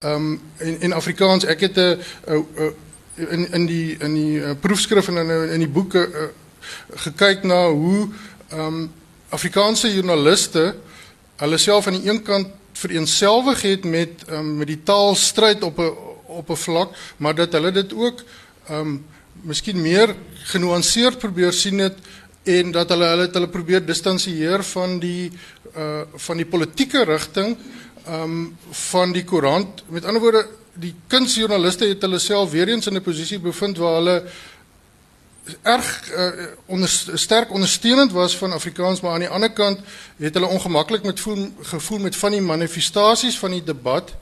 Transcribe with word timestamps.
Ehm 0.00 0.14
um, 0.14 0.40
in 0.56 0.80
in 0.80 0.92
Afrikaans 0.92 1.44
ek 1.44 1.60
het 1.60 1.76
'n 1.76 2.00
in 3.14 3.52
in 3.52 3.66
die 3.66 3.96
in 4.00 4.14
die 4.14 4.40
uh, 4.40 4.50
proefskrif 4.60 5.08
en 5.08 5.16
in 5.16 5.50
in 5.50 5.58
die 5.58 5.68
boeke 5.68 6.08
uh, 6.08 6.28
gekyk 7.04 7.42
na 7.42 7.68
hoe 7.68 8.08
ehm 8.48 8.60
um, 8.60 8.92
Afrikaanse 9.28 9.92
joernaliste 9.92 10.74
hulle 11.36 11.58
self 11.58 11.86
aan 11.86 12.00
die 12.00 12.10
een 12.10 12.22
kant 12.22 12.48
vereenselwig 12.72 13.62
het 13.62 13.84
met 13.84 14.24
um, 14.30 14.56
met 14.56 14.66
die 14.66 14.82
taalstryd 14.82 15.62
op 15.62 15.78
'n 15.78 15.92
op 16.26 16.50
'n 16.50 16.56
vlak, 16.56 16.96
maar 17.16 17.34
dat 17.34 17.52
hulle 17.52 17.72
dit 17.72 17.92
ook 17.92 18.24
ehm 18.68 18.80
um, 18.80 19.04
miskien 19.42 19.80
meer 19.80 20.16
genuanceerd 20.32 21.18
probeer 21.18 21.52
sien 21.52 21.78
het 21.78 21.98
en 22.42 22.70
dat 22.70 22.88
hulle 22.88 23.04
hulle 23.04 23.28
hulle 23.32 23.48
probeer 23.48 23.84
distansieer 23.84 24.64
van 24.64 24.98
die 24.98 25.30
uh 25.76 26.00
van 26.14 26.36
die 26.36 26.46
politieke 26.46 27.04
rigting 27.04 27.56
um, 28.08 28.56
van 28.70 29.12
die 29.12 29.24
koerant. 29.24 29.82
Met 29.88 30.04
ander 30.04 30.22
woorde, 30.22 30.46
die 30.74 30.94
kunsjoernaliste 31.06 31.88
het 31.90 32.02
hulle 32.02 32.18
self 32.18 32.50
weer 32.50 32.68
eens 32.68 32.86
in 32.86 32.94
'n 32.94 33.02
posisie 33.02 33.38
bevind 33.38 33.76
waar 33.78 33.94
hulle 33.94 34.22
erg 35.62 36.12
uh, 36.12 36.28
onder, 36.66 36.88
sterk 37.14 37.52
ondersteunend 37.52 38.12
was 38.12 38.36
van 38.36 38.52
Afrikaans, 38.52 39.00
maar 39.00 39.12
aan 39.12 39.26
die 39.26 39.28
ander 39.28 39.52
kant 39.52 39.80
het 40.16 40.34
hulle 40.34 40.46
ongemaklik 40.46 41.02
met 41.02 41.20
voel, 41.20 41.52
gevoel 41.60 41.98
met 41.98 42.16
van 42.16 42.30
die 42.30 42.40
manifestasies 42.40 43.38
van 43.38 43.50
die 43.50 43.64
debat. 43.64 44.14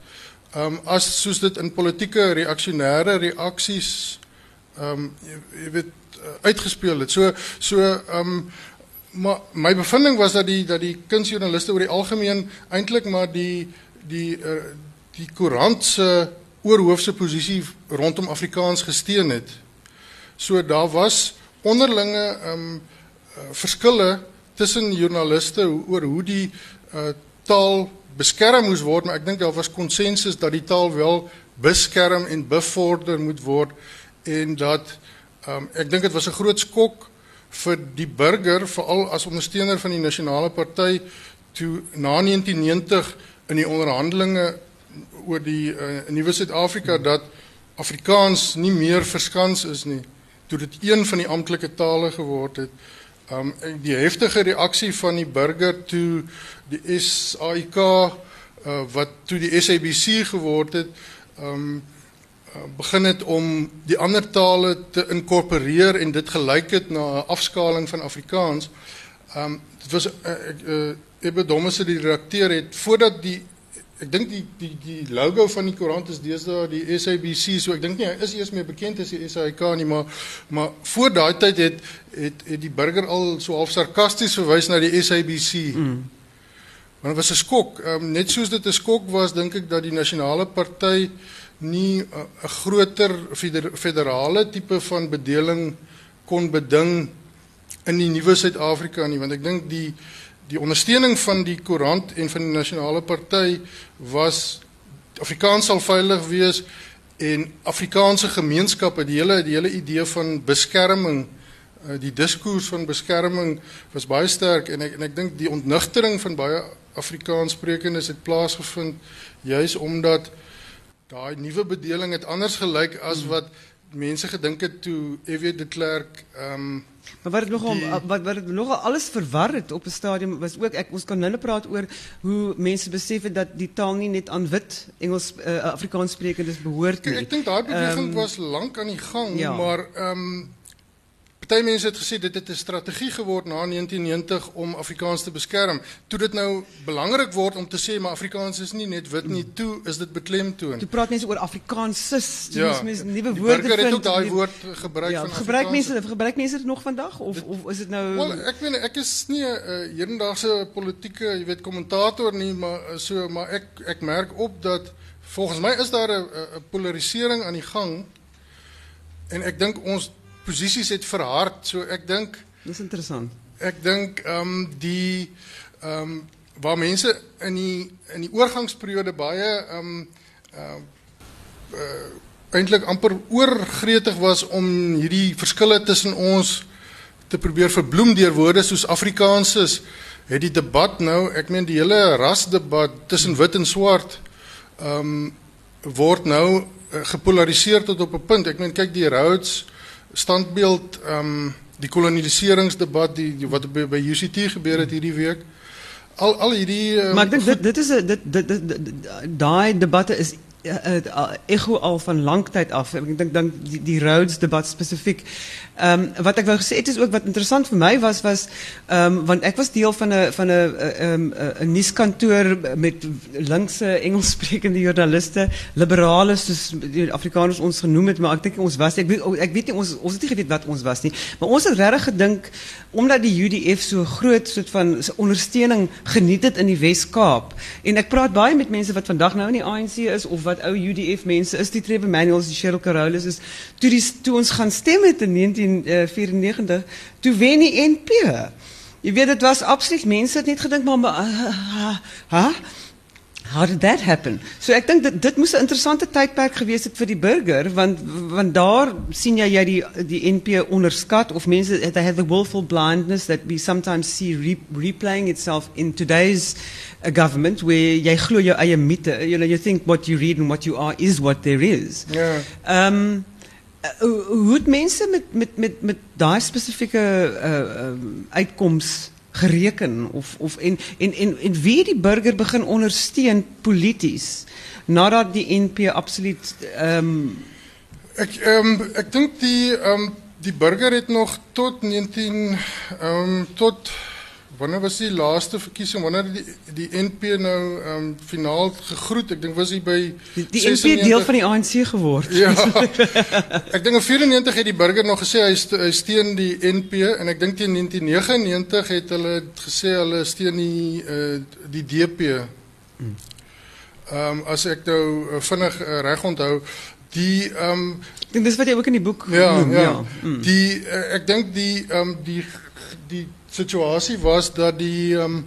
Ehm 0.51 0.65
um, 0.65 0.79
as 0.83 1.21
soos 1.21 1.39
dit 1.39 1.57
in 1.57 1.73
politieke 1.73 2.31
reaksionêre 2.33 3.19
reaksies 3.21 4.19
ehm 4.77 4.91
um, 4.91 5.15
jy, 5.21 5.37
jy 5.63 5.71
weet 5.71 5.91
uh, 6.17 6.33
uitgespeel 6.41 6.99
het. 6.99 7.11
So 7.11 7.31
so 7.59 7.79
ehm 7.81 8.17
um, 8.19 8.51
maar 9.11 9.39
my 9.51 9.75
bevinding 9.75 10.17
was 10.17 10.31
dat 10.31 10.45
die 10.45 10.65
dat 10.65 10.81
die 10.81 10.97
kunsjoernaliste 11.07 11.73
oor 11.73 11.79
die 11.79 11.89
algemeen 11.89 12.49
eintlik 12.69 13.05
maar 13.09 13.31
die 13.31 13.67
die 14.07 14.37
uh, 14.37 14.61
die 15.17 15.27
koerant 15.33 15.83
se 15.83 16.29
oorhoofse 16.61 17.13
posisie 17.13 17.63
rondom 17.87 18.27
Afrikaans 18.27 18.81
gesteun 18.83 19.29
het. 19.29 19.49
So 20.35 20.65
daar 20.65 20.89
was 20.89 21.35
onderlinge 21.61 22.37
ehm 22.43 22.53
um, 22.53 22.81
verskille 23.51 24.19
tussen 24.53 24.91
joernaliste 24.93 25.63
oor 25.87 26.03
hoe 26.03 26.23
die 26.23 26.51
uh, 26.93 27.13
taal 27.47 27.87
beskerm 28.17 28.65
moes 28.67 28.81
word, 28.83 29.05
maar 29.05 29.15
ek 29.15 29.25
dink 29.25 29.39
daar 29.39 29.53
was 29.55 29.71
konsensus 29.71 30.35
dat 30.37 30.51
die 30.51 30.63
taal 30.67 30.91
wel 30.91 31.29
beskerm 31.55 32.25
en 32.25 32.47
bevorder 32.47 33.19
moet 33.19 33.39
word 33.43 33.71
en 34.23 34.55
dat 34.55 34.97
ehm 35.47 35.55
um, 35.55 35.69
ek 35.73 35.89
dink 35.89 36.03
dit 36.03 36.13
was 36.13 36.27
'n 36.27 36.35
groot 36.35 36.59
skok 36.59 37.08
vir 37.49 37.79
die 37.95 38.07
burger 38.07 38.67
veral 38.67 39.09
as 39.15 39.25
ondersteuner 39.25 39.79
van 39.79 39.91
die 39.91 40.03
nasionale 40.03 40.49
party 40.49 41.01
toe 41.57 41.81
na 41.95 42.19
1990 42.21 43.15
in 43.49 43.61
die 43.61 43.67
onderhandelinge 43.67 44.47
oor 45.25 45.41
die 45.43 45.73
uh, 45.73 46.05
nuwe 46.09 46.33
Suid-Afrika 46.33 46.97
dat 46.97 47.25
Afrikaans 47.79 48.55
nie 48.55 48.73
meer 48.73 49.05
verskans 49.05 49.65
is 49.65 49.85
nie 49.85 50.01
toe 50.49 50.57
dit 50.57 50.77
een 50.81 51.05
van 51.05 51.21
die 51.21 51.27
amptelike 51.29 51.69
tale 51.77 52.09
geword 52.11 52.63
het. 52.63 52.71
Um 53.29 53.53
die 53.83 53.93
heftige 53.93 54.41
reaksie 54.47 54.89
van 54.97 55.19
die 55.21 55.27
burger 55.29 55.83
toe 55.85 56.23
die 56.71 56.97
SAIK 56.99 57.77
uh, 57.77 58.81
wat 58.93 59.13
toe 59.29 59.37
die 59.39 59.53
SABC 59.61 60.25
geword 60.31 60.79
het, 60.81 60.89
um 61.37 61.83
begin 62.77 63.03
het 63.03 63.23
om 63.23 63.69
die 63.85 63.97
ander 63.97 64.29
tale 64.29 64.77
te 64.91 65.05
inkorporeer 65.09 65.95
en 65.95 66.11
dit 66.11 66.29
gelyk 66.29 66.71
het 66.71 66.89
na 66.89 67.21
'n 67.21 67.27
afskaling 67.27 67.89
van 67.89 68.01
Afrikaans. 68.01 68.69
Um 69.35 69.61
dit 69.83 69.91
was 69.91 70.05
uh, 70.05 70.31
ek 70.31 70.61
uh, 70.65 70.95
Ebbe 71.19 71.45
Dommese 71.45 71.83
die 71.85 71.99
redakteur 71.99 72.49
het 72.49 72.75
voordat 72.75 73.21
die 73.21 73.41
ek 73.99 74.11
dink 74.11 74.29
die 74.31 74.45
die 74.57 74.77
die 74.83 75.13
logo 75.13 75.47
van 75.51 75.67
die 75.67 75.75
koerant 75.75 76.09
is 76.09 76.21
deesdae 76.23 76.67
die 76.71 76.99
SABC 76.99 77.57
so 77.59 77.73
ek 77.75 77.81
dink 77.83 77.99
nie 77.99 78.07
hy 78.07 78.13
is 78.23 78.35
eers 78.37 78.53
meer 78.55 78.67
bekend 78.67 79.01
as 79.03 79.11
die 79.11 79.27
SAIK 79.27 79.59
nie 79.75 79.87
maar 79.89 80.05
maar 80.55 80.69
voor 80.93 81.11
daai 81.13 81.33
tyd 81.41 81.57
het 81.57 81.81
het 82.15 82.45
het 82.47 82.61
die 82.63 82.71
burger 82.71 83.07
al 83.07 83.35
so 83.43 83.57
half 83.59 83.73
sarkasties 83.75 84.37
verwys 84.39 84.71
na 84.71 84.79
die 84.79 84.93
SABC. 85.03 85.75
Mm. 85.75 85.99
Want 87.01 87.15
dit 87.15 87.19
was 87.19 87.31
'n 87.31 87.35
skok. 87.43 87.79
Um, 87.85 88.11
net 88.11 88.31
soos 88.31 88.49
dit 88.49 88.65
'n 88.65 88.71
skok 88.71 89.09
was 89.11 89.33
dink 89.33 89.55
ek 89.55 89.69
dat 89.69 89.83
die 89.83 89.91
nasionale 89.91 90.45
party 90.45 91.09
nie 91.59 92.01
'n 92.01 92.07
uh, 92.13 92.49
groter 92.63 93.11
feder, 93.33 93.71
federale 93.73 94.49
tipe 94.49 94.79
van 94.79 95.09
bedeling 95.09 95.75
kon 96.25 96.49
beding 96.51 97.09
in 97.85 97.97
die 97.97 98.09
nuwe 98.09 98.35
Suid-Afrika 98.35 99.07
nie 99.07 99.19
want 99.19 99.31
ek 99.31 99.43
dink 99.43 99.69
die 99.69 99.93
die 100.49 100.59
ondersteuning 100.59 101.13
van 101.19 101.43
die 101.45 101.59
koerant 101.61 102.15
en 102.17 102.29
van 102.29 102.41
die 102.41 102.55
nasionale 102.55 103.01
party 103.05 103.59
was 103.97 104.59
Afrikaans 105.21 105.67
sal 105.69 105.81
veilig 105.83 106.23
wees 106.27 106.63
en 107.19 107.45
Afrikaanse 107.69 108.31
gemeenskappe 108.33 109.05
die 109.05 109.19
hele 109.19 109.43
die 109.43 109.57
hele 109.57 109.69
idee 109.69 110.05
van 110.09 110.39
beskerming 110.45 111.25
eh, 111.27 111.99
die 112.01 112.13
diskurs 112.15 112.69
van 112.71 112.87
beskerming 112.89 113.59
was 113.93 114.07
baie 114.09 114.27
sterk 114.27 114.71
en 114.73 114.87
ek 114.87 114.97
en 114.97 115.07
ek 115.09 115.15
dink 115.15 115.37
die 115.37 115.51
ontnigtering 115.51 116.17
van 116.23 116.37
baie 116.39 116.63
Afrikaanssprekendes 116.99 118.09
het 118.13 118.23
plaasgevind 118.23 118.95
juis 119.45 119.75
omdat 119.75 120.31
daai 121.09 121.35
nuwe 121.35 121.65
bedeling 121.65 122.13
het 122.13 122.25
anders 122.25 122.55
gelyk 122.61 122.99
as 123.01 123.25
wat 123.25 123.49
mense 123.97 124.27
gedink 124.29 124.61
het 124.61 124.81
toe 124.85 125.17
de 125.25 125.65
Klerk 125.65 126.23
ehm 126.35 126.53
um, 126.53 126.85
Maar 127.21 127.31
wat 127.31 127.41
het 127.41 127.49
nogal 127.49 127.73
die, 127.73 127.89
wat 127.89 128.21
wat 128.21 128.35
het 128.35 128.47
nogal 128.47 128.75
alles 128.75 129.09
verwar 129.09 129.53
het 129.53 129.71
op 129.71 129.85
'n 129.85 129.89
stadium 129.89 130.39
was 130.39 130.59
ook 130.59 130.73
ek 130.73 130.91
ons 130.91 131.03
kan 131.03 131.19
nou 131.19 131.37
praat 131.37 131.65
oor 131.67 131.85
hoe 132.21 132.53
mense 132.57 132.89
besef 132.89 133.23
het 133.23 133.35
dat 133.35 133.47
die 133.57 133.71
taal 133.73 133.95
nie 133.95 134.09
net 134.09 134.29
aan 134.29 134.47
wit 134.47 134.87
Engels 134.97 135.33
uh, 135.45 135.57
Afrikaans 135.57 136.11
sprekendes 136.11 136.61
behoort 136.61 137.05
nie. 137.05 137.15
Ek 137.15 137.29
dink 137.29 137.45
daai 137.45 137.63
beweging 137.63 138.07
um, 138.07 138.13
was 138.13 138.37
lank 138.37 138.77
aan 138.77 138.87
die 138.87 138.97
gang, 138.97 139.39
ja. 139.39 139.55
maar 139.55 139.87
ehm 139.93 140.11
um, 140.11 140.49
Party 141.49 141.65
mense 141.65 141.87
het 141.87 141.97
gesê 141.97 142.19
dit 142.21 142.33
het 142.33 142.49
'n 142.49 142.55
strategie 142.55 143.09
geword 143.11 143.45
na 143.45 143.65
1990 143.65 144.49
om 144.53 144.75
Afrikaans 144.75 145.23
te 145.23 145.31
beskerm. 145.31 145.81
Toe 146.07 146.19
dit 146.19 146.33
nou 146.33 146.63
belangrik 146.85 147.33
word 147.33 147.55
om 147.55 147.67
te 147.67 147.77
sê 147.77 147.99
maar 147.99 148.11
Afrikaans 148.11 148.59
is 148.59 148.71
nie 148.71 148.87
net 148.87 149.09
wit 149.09 149.27
nie, 149.27 149.53
toe 149.53 149.79
is 149.83 149.97
dit 149.97 150.11
beklemtoon. 150.11 150.77
Toe 150.77 150.87
praat 150.87 151.09
mense 151.09 151.27
oor 151.27 151.37
Afrikaansis, 151.37 152.47
toe 152.51 152.61
ja, 152.61 152.81
mense 152.83 153.05
nuwe 153.05 153.33
woorde 153.35 153.67
vind. 153.67 153.81
Het 153.81 153.93
ook 153.93 154.03
daai 154.03 154.29
woord 154.29 154.51
gebruik 154.73 155.11
ja, 155.11 155.21
van 155.21 155.31
gebruik 155.31 155.69
mense 155.69 156.01
gebruik 156.01 156.35
mense 156.35 156.57
dit 156.57 156.65
nog 156.65 156.81
vandag 156.81 157.19
of 157.19 157.35
dit, 157.35 157.43
of 157.43 157.69
is 157.69 157.77
dit 157.77 157.89
nou 157.89 158.15
Wel, 158.15 158.31
ek 158.33 158.55
weet 158.59 158.75
ek 158.75 158.95
is 158.95 159.25
nie 159.27 159.43
'n 159.43 159.57
uh, 159.65 159.97
hedendaagse 159.97 160.69
politieke, 160.73 161.25
jy 161.25 161.45
weet, 161.45 161.61
kommentator 161.61 162.33
nie, 162.33 162.53
maar 162.53 162.79
uh, 162.79 162.97
so 162.97 163.27
maar 163.29 163.49
ek 163.49 163.65
ek 163.85 164.01
merk 164.01 164.37
op 164.37 164.61
dat 164.61 164.93
volgens 165.21 165.59
my 165.59 165.73
is 165.81 165.89
daar 165.89 166.09
'n 166.09 166.29
polarisering 166.69 167.43
aan 167.43 167.53
die 167.53 167.69
gang 167.73 168.05
en 169.27 169.41
ek 169.41 169.59
dink 169.59 169.85
ons 169.85 170.11
posisies 170.49 170.89
het 170.95 171.05
verhard. 171.05 171.61
So 171.69 171.85
ek 171.85 172.07
dink 172.09 172.39
Dis 172.65 172.81
interessant. 172.83 173.31
Ek 173.59 173.81
dink 173.83 174.23
ehm 174.25 174.41
um, 174.41 174.67
die 174.81 175.29
ehm 175.81 176.01
um, 176.01 176.19
waar 176.59 176.77
mense 176.77 177.13
in 177.47 177.55
die 177.55 177.91
in 178.15 178.25
die 178.25 178.33
oorgangsperiode 178.35 179.13
baie 179.15 179.51
ehm 179.59 179.77
um, 179.77 180.07
ehm 180.53 180.81
uh, 180.81 181.77
uh, 181.79 182.09
eintlik 182.57 182.83
amper 182.89 183.13
oorgretig 183.29 184.15
was 184.17 184.41
om 184.47 184.65
hierdie 184.97 185.35
verskille 185.37 185.77
tussen 185.85 186.15
ons 186.17 186.63
te 187.29 187.37
probeer 187.37 187.69
verbloem 187.69 188.15
deur 188.17 188.33
woorde 188.33 188.63
soos 188.65 188.87
Afrikaans 188.89 189.53
is 189.61 189.75
het 190.29 190.41
die 190.41 190.53
debat 190.53 190.97
nou 190.99 191.27
ek 191.37 191.51
meen 191.53 191.67
die 191.69 191.77
hele 191.77 192.17
rasdebat 192.17 192.95
tussen 193.11 193.37
wit 193.37 193.59
en 193.59 193.69
swart 193.69 194.17
ehm 194.81 195.13
um, 195.13 195.29
word 195.95 196.25
nou 196.27 196.45
uh, 196.59 197.03
gepolariseer 197.13 197.85
tot 197.87 198.01
op 198.01 198.17
'n 198.17 198.25
punt 198.31 198.47
ek 198.47 198.59
meen 198.59 198.73
kyk 198.73 198.91
die 198.93 199.07
Rhodes 199.07 199.63
standbeeld 200.13 200.99
ehm 201.05 201.25
um, 201.25 201.55
die 201.79 201.89
koloniseringsdebat 201.89 203.15
die, 203.15 203.29
die 203.39 203.47
wat 203.47 203.63
by, 203.71 203.85
by 203.87 203.99
UCT 204.03 204.37
gebeur 204.51 204.81
het 204.83 204.91
hierdie 204.91 205.13
week. 205.15 205.45
Al 206.19 206.35
al 206.43 206.51
hierdie 206.51 206.99
um, 206.99 207.13
Maar 207.15 207.29
ek 207.29 207.37
dink 207.37 207.45
dit 207.47 207.63
dit 207.63 207.77
is 207.77 207.91
'n 207.95 208.05
dit 208.05 208.25
dit 208.25 209.39
daai 209.39 209.77
debatte 209.77 210.17
is 210.17 210.33
echo 211.45 211.77
al 211.77 211.99
van 211.99 212.21
lank 212.21 212.49
tyd 212.51 212.71
af. 212.71 212.93
Ek 212.93 213.17
dink 213.17 213.33
dan 213.33 213.51
die, 213.63 213.79
die 213.83 213.99
Rhodes 214.03 214.39
debat 214.41 214.67
spesifiek. 214.67 215.23
Ehm 215.79 216.09
wat 216.19 216.41
wou 216.43 216.57
gesê 216.59 216.75
het 216.81 216.87
is 216.91 216.97
ook 216.99 217.11
wat 217.11 217.27
interessant 217.29 217.67
vir 217.67 217.77
my 217.79 217.93
was 218.03 218.19
was 218.21 218.47
ehm 218.91 219.21
want 219.29 219.43
ek 219.47 219.55
was 219.55 219.71
deel 219.71 219.93
van 219.93 220.11
'n 220.13 220.33
van 220.35 220.51
'n 220.51 220.75
ehm 220.77 221.23
'n 221.63 221.71
nuuskantoor 221.71 222.57
met 222.75 223.07
linkse 223.31 223.85
Engelssprekende 223.85 224.79
joernaliste, 224.79 225.47
liberale 225.73 226.35
die 226.91 227.13
Afrikaners 227.13 227.59
ons 227.59 227.79
genoem 227.79 228.07
het, 228.07 228.19
maar 228.19 228.35
ek 228.35 228.43
dink 228.43 228.59
ons 228.59 228.75
was 228.75 228.97
ek 228.97 229.07
weet 229.07 229.21
ek 229.39 229.53
weet 229.53 229.71
ons 229.71 229.95
ons 230.01 230.13
het 230.13 230.21
nie 230.21 230.29
geweet 230.29 230.49
wat 230.49 230.65
ons 230.65 230.81
was 230.81 231.01
nie, 231.01 231.13
maar 231.39 231.49
ons 231.49 231.63
het 231.63 231.77
regtig 231.77 232.03
gedink 232.03 232.49
omdat 232.91 233.21
die 233.21 233.43
UDF 233.43 233.81
so 233.81 234.03
groot 234.03 234.47
soort 234.47 234.69
van 234.69 234.97
ondersteuning 235.15 235.89
geniet 236.03 236.43
het 236.43 236.57
in 236.57 236.65
die 236.65 236.77
Wes-Kaap 236.77 237.53
en 237.83 237.97
ek 237.97 238.09
praat 238.09 238.33
baie 238.33 238.55
met 238.55 238.69
mense 238.69 238.93
wat 238.93 239.05
vandag 239.05 239.35
nou 239.35 239.47
in 239.47 239.53
die 239.53 239.63
ANC 239.63 239.97
is 239.97 240.25
of 240.25 240.48
wat 240.49 240.65
ou 240.67 240.73
UDF 240.73 241.25
mense 241.29 241.57
is, 241.57 241.71
die 241.73 241.83
Trevor 241.85 242.09
Manuels, 242.09 242.49
die 242.49 242.57
Cheryl 242.57 242.81
Carolus 242.83 243.29
is 243.29 243.39
toe 243.79 243.91
die 243.93 244.01
toe 244.25 244.39
ons 244.41 244.51
gaan 244.57 244.73
stem 244.73 245.05
het 245.07 245.21
in 245.25 245.33
19 245.37 245.69
1994 245.85 246.83
toe 247.19 247.35
wen 247.35 247.59
die 247.59 247.73
NP. 247.89 248.11
Jy 249.01 249.13
weet 249.15 249.33
dit 249.33 249.41
was 249.41 249.61
absoluut 249.61 250.05
mense 250.05 250.37
het 250.37 250.47
net 250.49 250.59
gedink 250.59 250.83
maar 250.83 251.23
ha 252.27 252.45
How 253.49 253.65
did 253.65 253.81
that 253.81 254.01
happen? 254.01 254.37
So 254.61 254.75
ek 254.77 254.85
dink 254.85 255.01
dit 255.03 255.15
dit 255.21 255.37
moes 255.41 255.55
'n 255.57 255.65
interessante 255.65 256.05
tydperk 256.05 256.53
gewees 256.61 256.83
het 256.85 256.97
vir 256.97 257.07
die 257.09 257.17
burger 257.17 257.69
want 257.73 257.97
want 258.29 258.53
daar 258.53 258.93
sien 259.09 259.37
jy 259.41 259.47
jy 259.55 259.63
die 259.65 259.81
die 260.05 260.21
NP 260.31 260.61
onderskat 260.69 261.31
of 261.31 261.47
mense 261.47 261.79
they 261.79 262.03
have 262.03 262.15
the 262.21 262.27
willful 262.27 262.61
blindness 262.61 263.25
that 263.25 263.39
we 263.47 263.57
sometimes 263.57 264.05
see 264.05 264.35
re, 264.37 264.57
replaying 264.77 265.27
itself 265.29 265.69
in 265.73 265.93
today's 265.93 266.55
uh, 267.01 267.09
government 267.09 267.63
where 267.63 267.97
jy 267.97 268.15
glo 268.17 268.39
jou 268.39 268.53
eie 268.53 268.77
mite 268.77 269.17
you 269.25 269.37
know 269.37 269.49
you 269.49 269.57
think 269.57 269.81
what 269.85 270.07
you 270.07 270.17
read 270.17 270.37
and 270.37 270.47
what 270.47 270.65
you 270.65 270.77
are 270.77 270.93
is 270.99 271.19
what 271.19 271.41
there 271.41 271.61
is. 271.61 272.05
Ja. 272.13 272.37
Ehm 272.65 272.93
um, 272.93 273.25
uh, 273.81 274.09
hoe 274.27 274.53
het 274.53 274.67
mense 274.67 275.07
met 275.11 275.33
met 275.33 275.57
met 275.57 275.81
met 275.81 275.97
daai 276.13 276.39
spesifieke 276.39 277.01
uh, 277.43 277.87
um, 277.87 278.27
uitkoms 278.29 279.09
gereken 279.41 280.09
of 280.11 280.35
of 280.39 280.57
en 280.57 280.79
en 280.97 281.13
en 281.13 281.35
en 281.39 281.61
wie 281.61 281.83
die 281.83 281.97
burger 281.97 282.35
begin 282.35 282.63
ondersteun 282.63 283.45
polities 283.61 284.45
nadat 284.85 285.33
die 285.33 285.45
NP 285.59 285.89
absoluut 285.93 286.55
ehm 286.75 286.97
um, 286.97 287.45
ek 288.15 288.35
ehm 288.41 288.73
um, 288.73 288.89
ek 288.99 289.11
dink 289.15 289.39
die 289.39 289.75
ehm 289.77 290.09
um, 290.09 290.11
die 290.39 290.53
burger 290.55 290.95
het 290.95 291.07
nog 291.07 291.37
tot 291.51 291.81
19 291.81 292.57
ehm 292.99 293.13
um, 293.13 293.47
tot 293.55 293.91
wanneer 294.59 294.81
was 294.83 294.97
die 294.99 295.11
laaste 295.11 295.59
verkiesing? 295.59 296.03
Wanneer 296.03 296.27
die 296.33 296.43
die 296.75 296.89
NP 296.91 297.37
nou 297.39 297.61
ehm 297.79 297.95
um, 297.95 298.09
finaal 298.25 298.73
gegroet? 298.89 299.31
Ek 299.35 299.41
dink 299.41 299.55
was 299.55 299.71
hy 299.73 299.79
by 299.83 299.97
die, 300.35 300.45
die 300.51 300.63
NP 300.73 300.95
deel 301.03 301.23
van 301.27 301.37
die 301.37 301.43
ANC 301.47 301.71
geword. 301.93 302.29
Ja. 302.35 302.51
Ek 303.75 303.81
dink 303.85 303.95
in 303.95 304.05
94 304.05 304.59
het 304.61 304.69
die 304.69 304.75
burger 304.75 305.07
nog 305.07 305.23
gesê 305.23 305.45
hy, 305.47 305.55
st 305.55 305.79
hy 305.79 305.89
steun 305.95 306.35
die 306.37 306.53
NP 306.59 307.05
en 307.15 307.31
ek 307.31 307.39
dink 307.41 307.57
teen 307.59 307.73
1999 307.77 308.93
het 308.95 309.15
hulle 309.15 309.33
gesê 309.63 309.95
hulle 309.97 310.21
steun 310.27 310.59
die 310.59 311.03
uh, 311.07 311.39
die 311.71 311.85
DP 311.87 312.29
ehm 312.29 313.11
um, 314.11 314.45
as 314.49 314.65
ek 314.69 314.87
nou 314.89 315.03
uh, 315.37 315.41
vinnig 315.43 315.75
uh, 315.81 315.99
reg 316.05 316.23
onthou 316.25 316.55
die 317.15 317.49
ehm 317.49 317.71
um, 317.71 317.91
ek 318.29 318.33
dink 318.35 318.45
dis 318.45 318.57
wat 318.59 318.69
jy 318.69 318.75
ook 318.77 318.89
in 318.91 318.97
die 318.97 319.05
boek 319.05 319.25
ja, 319.33 319.51
noem 319.57 319.71
ja, 319.73 319.85
ja. 319.85 319.93
Mm. 320.21 320.41
die 320.45 320.65
uh, 320.83 321.05
ek 321.17 321.29
dink 321.29 321.53
die 321.55 321.85
ehm 321.87 322.01
um, 322.01 322.17
die 322.25 322.43
die 323.07 323.27
situasie 323.51 324.17
was 324.21 324.53
dat 324.53 324.79
die 324.79 325.17
um, 325.17 325.43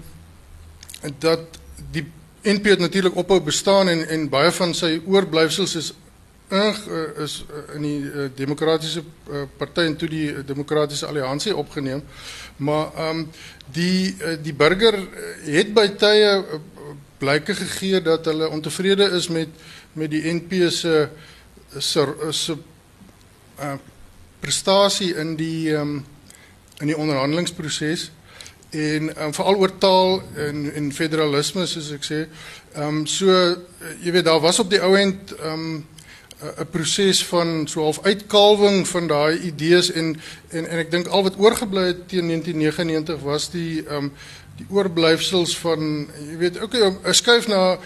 dat 1.19 1.59
die 1.91 2.07
NP 2.43 2.75
het 2.75 2.79
natuurlik 2.79 3.17
ophou 3.17 3.41
bestaan 3.41 3.89
en 3.89 4.07
en 4.09 4.29
baie 4.29 4.51
van 4.53 4.75
sy 4.75 5.01
oorblyfsels 5.07 5.75
is 5.77 5.93
in, 6.53 6.75
is 7.23 7.45
in 7.75 7.83
die 7.83 8.01
uh, 8.05 8.29
demokratiese 8.37 9.03
party 9.57 9.87
en 9.89 9.97
toe 9.97 10.09
die 10.09 10.45
demokratiese 10.45 11.07
alliansie 11.07 11.57
opgeneem. 11.57 12.03
Maar 12.57 13.09
um, 13.09 13.23
die 13.73 14.17
die 14.43 14.55
burger 14.55 14.99
het 15.47 15.73
by 15.75 15.87
tye 15.97 16.61
blyke 17.23 17.55
gegee 17.55 18.03
dat 18.03 18.27
hulle 18.27 18.51
ontevrede 18.51 19.11
is 19.17 19.29
met 19.29 19.49
met 19.93 20.11
die 20.11 20.23
NP 20.33 20.71
se 20.71 21.09
se 21.79 22.07
se 22.31 22.57
uh, 23.61 23.75
prestasie 24.41 25.15
in 25.15 25.37
die 25.37 25.75
um, 25.77 26.01
in 26.81 26.87
die 26.87 26.97
onderhandelingsproses 26.97 28.11
en 28.73 29.11
um, 29.23 29.33
veral 29.35 29.59
oor 29.61 29.79
taal 29.79 30.23
en 30.37 30.75
en 30.75 30.93
federalisme 30.93 31.67
soos 31.67 31.91
ek 31.93 32.05
sê. 32.09 32.21
Ehm 32.75 33.03
um, 33.03 33.07
so 33.07 33.29
jy 34.01 34.13
weet 34.13 34.25
daar 34.25 34.41
was 34.41 34.59
op 34.59 34.71
die 34.71 34.81
ou 34.81 34.95
end 34.97 35.35
ehm 35.39 35.53
um, 35.53 35.87
'n 36.43 36.67
proses 36.71 37.25
van 37.25 37.69
so 37.69 37.83
half 37.83 38.01
uitkalwing 38.03 38.89
van 38.89 39.07
daai 39.07 39.39
idees 39.39 39.93
en 39.93 40.17
en 40.49 40.67
en 40.67 40.79
ek 40.79 40.91
dink 40.91 41.07
al 41.07 41.23
wat 41.23 41.39
oorgebly 41.39 41.85
het 41.87 42.09
teen 42.09 42.27
1999 42.27 43.21
was 43.23 43.51
die 43.51 43.85
ehm 43.87 44.09
um, 44.09 44.13
die 44.57 44.67
oorblyfsels 44.69 45.57
van 45.59 46.09
jy 46.31 46.37
weet 46.39 46.63
okay 46.63 46.81
'n 46.89 47.15
skuif 47.15 47.47
na 47.49 47.79